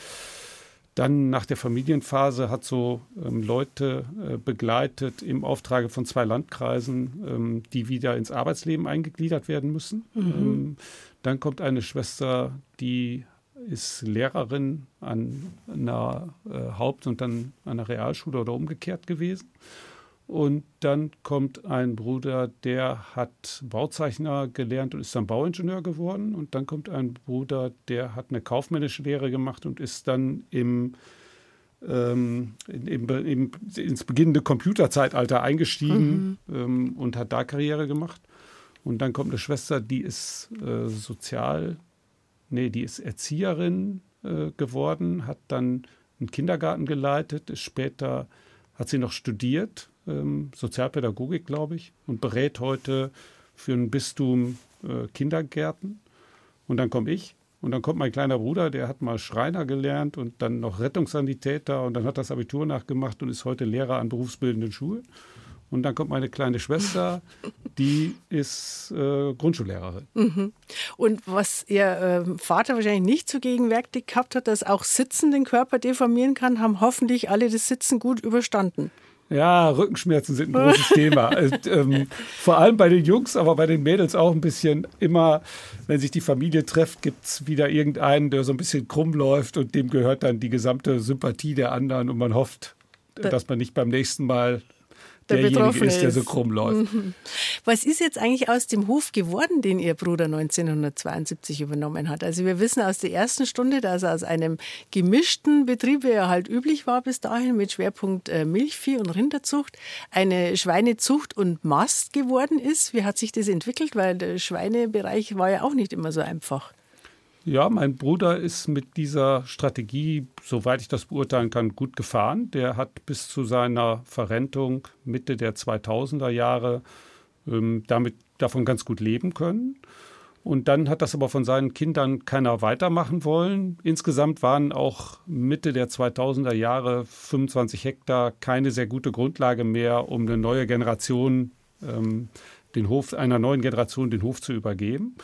[0.95, 7.23] dann nach der Familienphase hat so ähm, Leute äh, begleitet im Auftrage von zwei Landkreisen,
[7.27, 10.05] ähm, die wieder ins Arbeitsleben eingegliedert werden müssen.
[10.13, 10.21] Mhm.
[10.21, 10.77] Ähm,
[11.23, 13.25] dann kommt eine Schwester, die
[13.69, 19.49] ist Lehrerin an einer äh, Haupt- und dann an einer Realschule oder umgekehrt gewesen.
[20.27, 26.33] Und dann kommt ein Bruder, der hat Bauzeichner gelernt und ist dann Bauingenieur geworden.
[26.33, 30.93] Und dann kommt ein Bruder, der hat eine kaufmännische Lehre gemacht und ist dann im,
[31.85, 36.55] ähm, im, im, ins beginnende Computerzeitalter eingestiegen mhm.
[36.55, 38.21] ähm, und hat da Karriere gemacht.
[38.85, 41.77] Und dann kommt eine Schwester, die ist äh, sozial,
[42.49, 45.83] nee, die ist Erzieherin äh, geworden, hat dann
[46.19, 48.27] einen Kindergarten geleitet, ist später,
[48.75, 53.11] hat sie noch studiert ähm, Sozialpädagogik, glaube ich, und berät heute
[53.55, 55.99] für ein Bistum äh, Kindergärten.
[56.67, 60.17] Und dann komme ich und dann kommt mein kleiner Bruder, der hat mal Schreiner gelernt
[60.17, 64.09] und dann noch Rettungssanitäter und dann hat das Abitur nachgemacht und ist heute Lehrer an
[64.09, 65.07] berufsbildenden Schulen.
[65.71, 67.21] Und dann kommt meine kleine Schwester,
[67.77, 70.07] die ist äh, Grundschullehrerin.
[70.13, 70.53] Mhm.
[70.97, 71.85] Und was Ihr
[72.27, 76.59] äh, Vater wahrscheinlich nicht so gegenwärtig gehabt hat, dass auch Sitzen den Körper deformieren kann,
[76.59, 78.91] haben hoffentlich alle das Sitzen gut überstanden.
[79.29, 81.35] Ja, Rückenschmerzen sind ein großes Thema.
[81.67, 82.07] ähm,
[82.39, 84.85] vor allem bei den Jungs, aber bei den Mädels auch ein bisschen.
[84.99, 85.41] Immer,
[85.87, 89.57] wenn sich die Familie trifft, gibt es wieder irgendeinen, der so ein bisschen krumm läuft
[89.57, 92.75] und dem gehört dann die gesamte Sympathie der anderen und man hofft,
[93.15, 94.61] dass man nicht beim nächsten Mal
[95.29, 96.91] der derjenige ist, der so krumm läuft.
[97.65, 102.23] Was ist jetzt eigentlich aus dem Hof geworden, den Ihr Bruder 1972 übernommen hat?
[102.23, 104.57] Also wir wissen aus der ersten Stunde, dass er aus einem
[104.91, 109.77] gemischten Betrieb, wie er halt üblich war bis dahin, mit Schwerpunkt äh, Milchvieh und Rinderzucht,
[110.11, 112.93] eine Schweinezucht und Mast geworden ist.
[112.93, 113.95] Wie hat sich das entwickelt?
[113.95, 116.73] Weil der Schweinebereich war ja auch nicht immer so einfach.
[117.45, 122.49] Ja, mein Bruder ist mit dieser Strategie, soweit ich das beurteilen kann, gut gefahren.
[122.51, 126.83] Der hat bis zu seiner Verrentung Mitte der 2000er Jahre
[127.45, 129.75] ähm, damit davon ganz gut leben können.
[130.45, 133.77] Und dann hat das aber von seinen Kindern keiner weitermachen wollen.
[133.83, 140.23] Insgesamt waren auch Mitte der 2000er Jahre 25 Hektar keine sehr gute Grundlage mehr, um
[140.23, 142.29] eine neue Generation, ähm,
[142.75, 145.15] den Hof, einer neuen Generation den Hof zu übergeben.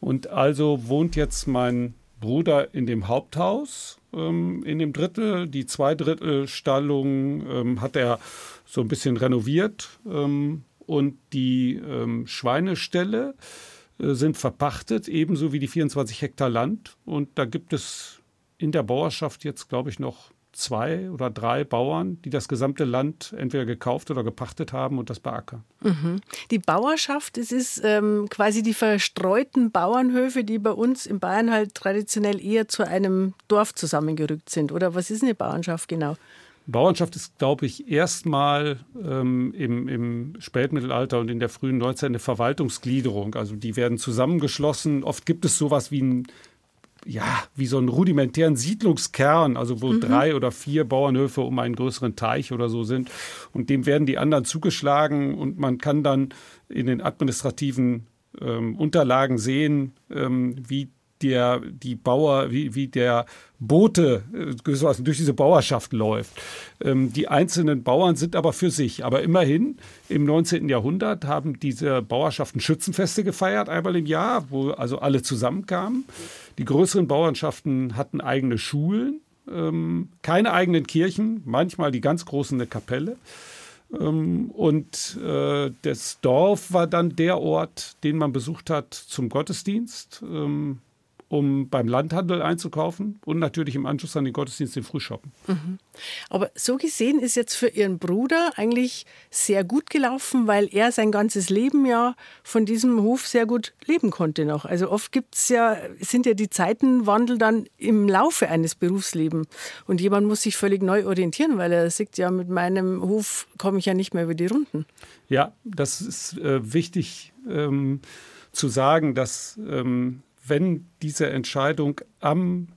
[0.00, 5.48] Und also wohnt jetzt mein Bruder in dem Haupthaus, ähm, in dem Drittel.
[5.48, 8.18] Die Zweidrittelstallung ähm, hat er
[8.64, 9.88] so ein bisschen renoviert.
[10.06, 13.34] Ähm, und die ähm, Schweineställe
[13.98, 16.96] äh, sind verpachtet, ebenso wie die 24 Hektar Land.
[17.04, 18.20] Und da gibt es
[18.58, 23.34] in der Bauerschaft jetzt, glaube ich, noch zwei oder drei Bauern, die das gesamte Land
[23.36, 25.64] entweder gekauft oder gepachtet haben und das beackern.
[25.82, 26.20] Mhm.
[26.50, 31.74] Die Bauerschaft, das ist ähm, quasi die verstreuten Bauernhöfe, die bei uns in Bayern halt
[31.74, 34.72] traditionell eher zu einem Dorf zusammengerückt sind.
[34.72, 36.16] Oder was ist eine Bauernschaft genau?
[36.66, 42.18] Bauernschaft ist, glaube ich, erstmal ähm, im, im, Spätmittelalter und in der frühen Neuzeit eine
[42.18, 43.36] Verwaltungsgliederung.
[43.36, 45.04] Also die werden zusammengeschlossen.
[45.04, 46.26] Oft gibt es sowas wie ein
[47.06, 50.00] ja, wie so einen rudimentären Siedlungskern, also wo mhm.
[50.00, 53.10] drei oder vier Bauernhöfe um einen größeren Teich oder so sind.
[53.52, 56.30] Und dem werden die anderen zugeschlagen und man kann dann
[56.68, 58.06] in den administrativen
[58.40, 60.88] ähm, Unterlagen sehen, ähm, wie
[61.22, 63.26] der, die Bauer, wie, wie der
[63.58, 66.32] Bote äh, durch diese Bauerschaft läuft.
[66.80, 69.04] Ähm, die einzelnen Bauern sind aber für sich.
[69.04, 70.68] Aber immerhin, im 19.
[70.68, 76.04] Jahrhundert haben diese Bauerschaften Schützenfeste gefeiert, einmal im Jahr, wo also alle zusammenkamen.
[76.58, 82.66] Die größeren Bauernschaften hatten eigene Schulen, ähm, keine eigenen Kirchen, manchmal die ganz großen eine
[82.66, 83.16] Kapelle.
[83.98, 90.22] Ähm, und äh, das Dorf war dann der Ort, den man besucht hat zum Gottesdienst.
[90.22, 90.78] Ähm,
[91.28, 95.32] um beim Landhandel einzukaufen und natürlich im Anschluss an den Gottesdienst den Frühshoppen.
[95.48, 95.78] Mhm.
[96.30, 101.10] Aber so gesehen ist jetzt für Ihren Bruder eigentlich sehr gut gelaufen, weil er sein
[101.10, 102.14] ganzes Leben ja
[102.44, 104.64] von diesem Hof sehr gut leben konnte noch.
[104.64, 109.48] Also oft gibt's ja, sind ja die Zeitenwandel dann im Laufe eines Berufslebens
[109.86, 113.78] und jemand muss sich völlig neu orientieren, weil er sagt, ja, mit meinem Hof komme
[113.78, 114.86] ich ja nicht mehr über die Runden.
[115.28, 118.00] Ja, das ist äh, wichtig ähm,
[118.52, 122.68] zu sagen, dass ähm, wenn diese Entscheidung am,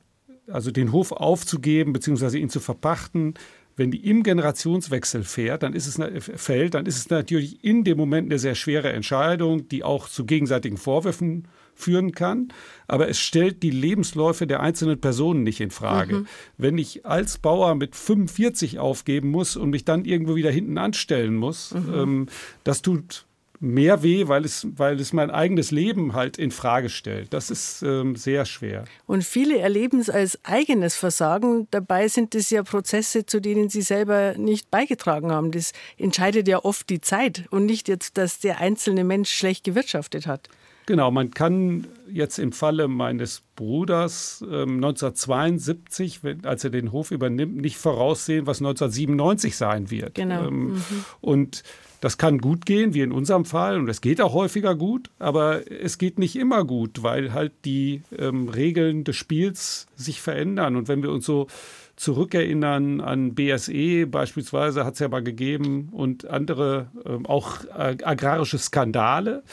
[0.47, 2.37] also den Hof aufzugeben bzw.
[2.37, 3.35] ihn zu verpachten,
[3.79, 5.97] wenn die im Generationswechsel fährt, dann ist es,
[6.35, 10.25] fällt, dann ist es natürlich in dem Moment eine sehr schwere Entscheidung, die auch zu
[10.25, 12.49] gegenseitigen Vorwürfen führen kann.
[12.87, 16.17] Aber es stellt die Lebensläufe der einzelnen Personen nicht in Frage.
[16.17, 16.27] Mhm.
[16.57, 21.35] Wenn ich als Bauer mit 45 aufgeben muss und mich dann irgendwo wieder hinten anstellen
[21.35, 21.93] muss, mhm.
[21.93, 22.25] ähm,
[22.65, 23.27] das tut
[23.59, 27.33] mehr weh, weil es, weil es mein eigenes Leben halt in Frage stellt.
[27.33, 28.85] Das ist ähm, sehr schwer.
[29.05, 31.67] Und viele erleben es als eigenes Versagen.
[31.71, 35.51] Dabei sind es ja Prozesse, zu denen sie selber nicht beigetragen haben.
[35.51, 40.25] Das entscheidet ja oft die Zeit und nicht jetzt, dass der einzelne Mensch schlecht gewirtschaftet
[40.25, 40.49] hat.
[40.85, 47.11] Genau, man kann jetzt im Falle meines Bruders ähm, 1972, wenn, als er den Hof
[47.11, 50.15] übernimmt, nicht voraussehen, was 1997 sein wird.
[50.15, 50.47] Genau.
[50.47, 51.05] Ähm, mhm.
[51.21, 51.63] Und
[52.01, 55.69] das kann gut gehen, wie in unserem Fall, und es geht auch häufiger gut, aber
[55.71, 60.75] es geht nicht immer gut, weil halt die ähm, Regeln des Spiels sich verändern.
[60.75, 61.47] Und wenn wir uns so
[61.95, 69.43] zurückerinnern an BSE beispielsweise, hat es ja mal gegeben, und andere ähm, auch agrarische Skandale,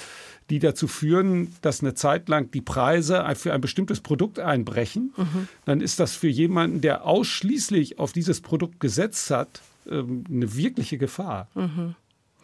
[0.48, 5.48] die dazu führen, dass eine Zeit lang die Preise für ein bestimmtes Produkt einbrechen, mhm.
[5.64, 10.98] dann ist das für jemanden, der ausschließlich auf dieses Produkt gesetzt hat, ähm, eine wirkliche
[10.98, 11.48] Gefahr.
[11.56, 11.96] Mhm.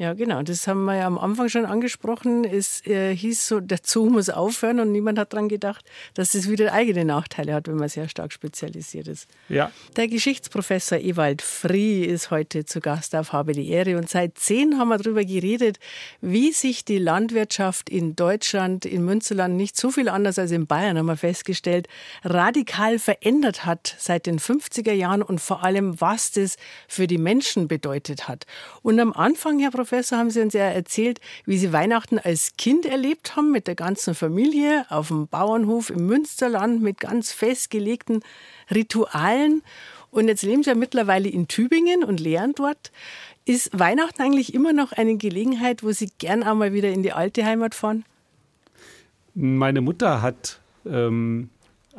[0.00, 0.40] Ja, genau.
[0.40, 2.44] Das haben wir ja am Anfang schon angesprochen.
[2.44, 5.84] Es äh, hieß so, der Zoo muss aufhören und niemand hat daran gedacht,
[6.14, 9.28] dass es wieder eigene Nachteile hat, wenn man sehr stark spezialisiert ist.
[9.50, 9.70] Ja.
[9.96, 14.78] Der Geschichtsprofessor Ewald Frie ist heute zu Gast auf Habe die Ehre und seit zehn
[14.78, 15.78] haben wir darüber geredet,
[16.22, 20.96] wie sich die Landwirtschaft in Deutschland, in Münsterland nicht so viel anders als in Bayern,
[20.96, 21.88] haben wir festgestellt,
[22.24, 26.56] radikal verändert hat seit den 50er Jahren und vor allem, was das
[26.88, 28.46] für die Menschen bedeutet hat.
[28.80, 32.52] Und am Anfang, Herr Professor, Professor, haben Sie uns ja erzählt, wie Sie Weihnachten als
[32.56, 38.22] Kind erlebt haben mit der ganzen Familie auf dem Bauernhof im Münsterland mit ganz festgelegten
[38.72, 39.62] Ritualen.
[40.12, 42.92] Und jetzt leben Sie ja mittlerweile in Tübingen und lehren dort.
[43.44, 47.44] Ist Weihnachten eigentlich immer noch eine Gelegenheit, wo Sie gern einmal wieder in die alte
[47.44, 48.04] Heimat fahren?
[49.34, 51.50] Meine Mutter hat, ähm,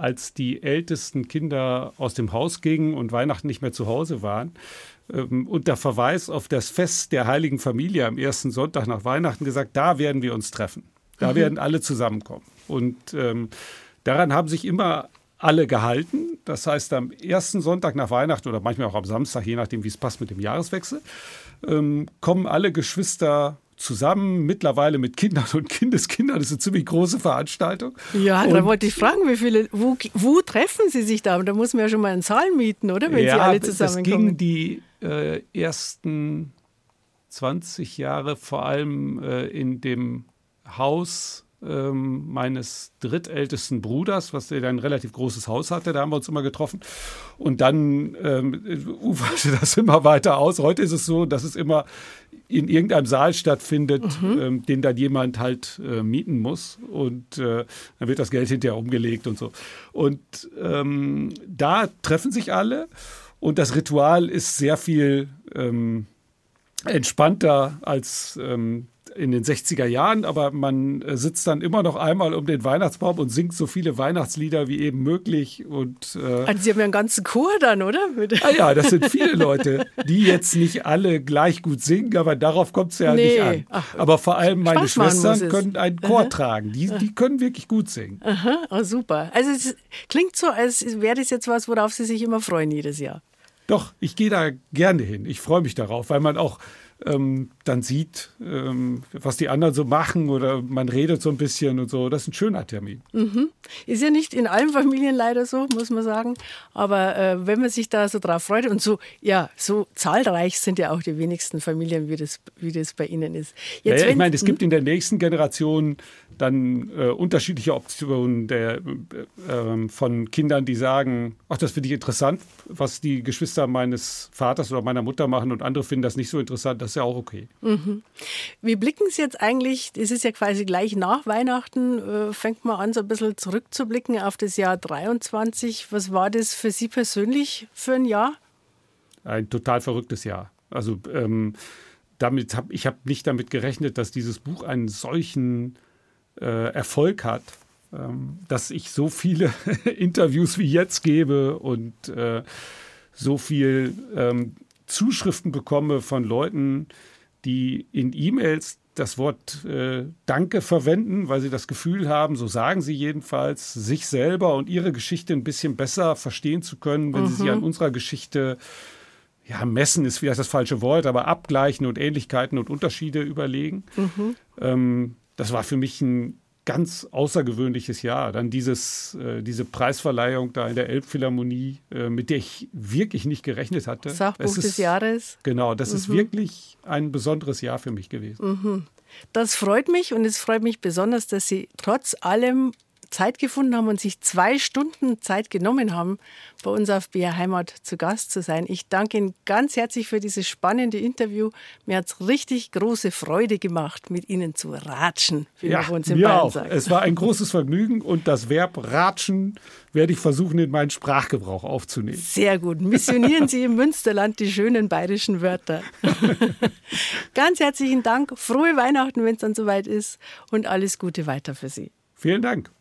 [0.01, 4.53] als die ältesten Kinder aus dem Haus gingen und Weihnachten nicht mehr zu Hause waren,
[5.13, 9.71] ähm, unter Verweis auf das Fest der Heiligen Familie am ersten Sonntag nach Weihnachten gesagt,
[9.73, 10.83] da werden wir uns treffen.
[11.19, 11.35] Da mhm.
[11.35, 12.43] werden alle zusammenkommen.
[12.67, 13.49] Und ähm,
[14.03, 16.39] daran haben sich immer alle gehalten.
[16.45, 19.87] Das heißt, am ersten Sonntag nach Weihnachten oder manchmal auch am Samstag, je nachdem, wie
[19.87, 21.01] es passt mit dem Jahreswechsel,
[21.67, 26.37] ähm, kommen alle Geschwister zusammen, mittlerweile mit Kindern und Kindeskindern.
[26.37, 27.97] Das ist eine ziemlich große Veranstaltung.
[28.13, 31.41] Ja, da wollte ich fragen, wie viele, wo, wo, treffen Sie sich da?
[31.41, 33.11] Da muss man ja schon mal einen Saal mieten, oder?
[33.11, 34.27] Wenn ja, Sie alle zusammenkommen.
[34.29, 36.53] Das ging die äh, ersten
[37.29, 40.25] 20 Jahre vor allem äh, in dem
[40.77, 45.93] Haus ähm, meines drittältesten Bruders, was der ein relativ großes Haus hatte.
[45.93, 46.79] Da haben wir uns immer getroffen.
[47.37, 50.59] Und dann ähm, uferte das immer weiter aus.
[50.59, 51.85] Heute ist es so, dass es immer
[52.51, 54.39] in irgendeinem Saal stattfindet, mhm.
[54.39, 56.77] ähm, den dann jemand halt äh, mieten muss.
[56.91, 57.65] Und äh,
[57.99, 59.51] dann wird das Geld hinterher umgelegt und so.
[59.91, 60.19] Und
[60.61, 62.87] ähm, da treffen sich alle.
[63.39, 66.05] Und das Ritual ist sehr viel ähm,
[66.85, 72.33] entspannter als ähm, in den 60er Jahren, aber man äh, sitzt dann immer noch einmal
[72.33, 75.65] um den Weihnachtsbaum und singt so viele Weihnachtslieder wie eben möglich.
[75.65, 77.99] Und, äh also Sie haben ja einen ganzen Chor dann, oder?
[78.43, 82.73] Ah ja, das sind viele Leute, die jetzt nicht alle gleich gut singen, aber darauf
[82.73, 83.25] kommt es ja nee.
[83.25, 83.65] nicht an.
[83.69, 86.29] Ach, aber vor allem meine Schwestern können einen Chor Aha.
[86.29, 86.71] tragen.
[86.71, 88.19] Die, die können wirklich gut singen.
[88.23, 89.31] Aha, oh, super.
[89.33, 89.75] Also es
[90.09, 93.21] klingt so, als wäre das jetzt was, worauf Sie sich immer freuen jedes Jahr.
[93.71, 95.25] Doch, ich gehe da gerne hin.
[95.25, 96.59] Ich freue mich darauf, weil man auch
[97.05, 101.79] ähm, dann sieht, ähm, was die anderen so machen oder man redet so ein bisschen
[101.79, 102.09] und so.
[102.09, 103.01] Das ist ein schöner Termin.
[103.13, 103.49] Mhm.
[103.85, 106.33] Ist ja nicht in allen Familien leider so, muss man sagen.
[106.73, 110.77] Aber äh, wenn man sich da so drauf freut und so, ja, so zahlreich sind
[110.77, 113.55] ja auch die wenigsten Familien, wie das, wie das bei Ihnen ist.
[113.83, 115.95] Jetzt, ja, ja, ich meine, es gibt in der nächsten Generation
[116.37, 122.41] dann äh, unterschiedliche Optionen der, äh, von Kindern, die sagen, ach, das finde ich interessant,
[122.65, 126.39] was die Geschwister meines Vaters oder meiner Mutter machen und andere finden das nicht so
[126.39, 127.47] interessant, das ist ja auch okay.
[127.61, 128.03] Mhm.
[128.61, 132.79] Wie blicken Sie jetzt eigentlich, es ist ja quasi gleich nach Weihnachten, äh, fängt man
[132.79, 135.91] an, so ein bisschen zurückzublicken auf das Jahr 23.
[135.91, 138.33] Was war das für Sie persönlich für ein Jahr?
[139.23, 140.51] Ein total verrücktes Jahr.
[140.69, 141.53] Also ähm,
[142.21, 145.75] damit hab, ich habe nicht damit gerechnet, dass dieses Buch einen solchen
[146.41, 147.43] äh, Erfolg hat,
[147.93, 149.53] ähm, dass ich so viele
[149.85, 152.43] Interviews wie jetzt gebe und äh,
[153.13, 154.55] so viel ähm,
[154.87, 156.87] Zuschriften bekomme von Leuten,
[157.45, 162.81] die in E-Mails das Wort äh, Danke verwenden, weil sie das Gefühl haben, so sagen
[162.81, 167.27] sie jedenfalls, sich selber und ihre Geschichte ein bisschen besser verstehen zu können, wenn mhm.
[167.27, 167.65] sie sich an mhm.
[167.65, 168.57] unserer Geschichte
[169.47, 173.83] ja, messen ist vielleicht das falsche Wort, aber abgleichen und Ähnlichkeiten und Unterschiede überlegen.
[173.95, 174.35] Mhm.
[174.59, 178.31] Ähm, das war für mich ein ganz außergewöhnliches Jahr.
[178.31, 183.41] Dann dieses, äh, diese Preisverleihung da in der Elbphilharmonie, äh, mit der ich wirklich nicht
[183.41, 184.11] gerechnet hatte.
[184.11, 185.39] Sachbuch ist, des Jahres.
[185.41, 185.95] Genau, das mhm.
[185.95, 188.59] ist wirklich ein besonderes Jahr für mich gewesen.
[188.61, 188.87] Mhm.
[189.33, 192.71] Das freut mich und es freut mich besonders, dass Sie trotz allem
[193.11, 196.17] Zeit gefunden haben und sich zwei Stunden Zeit genommen haben,
[196.63, 198.65] bei uns auf BR Heimat zu Gast zu sein.
[198.67, 201.51] Ich danke Ihnen ganz herzlich für dieses spannende Interview.
[201.85, 206.09] Mir hat es richtig große Freude gemacht, mit Ihnen zu ratschen, wie ja, wir uns
[206.09, 206.51] in Bayern auch.
[206.51, 206.69] sagen.
[206.71, 209.59] Es war ein großes Vergnügen und das Verb ratschen
[209.93, 212.17] werde ich versuchen, in meinen Sprachgebrauch aufzunehmen.
[212.17, 212.79] Sehr gut.
[212.81, 215.83] Missionieren Sie im Münsterland die schönen bayerischen Wörter.
[217.33, 218.37] ganz herzlichen Dank.
[218.37, 220.17] Frohe Weihnachten, wenn es dann soweit ist
[220.51, 221.91] und alles Gute weiter für Sie.
[222.15, 222.71] Vielen Dank.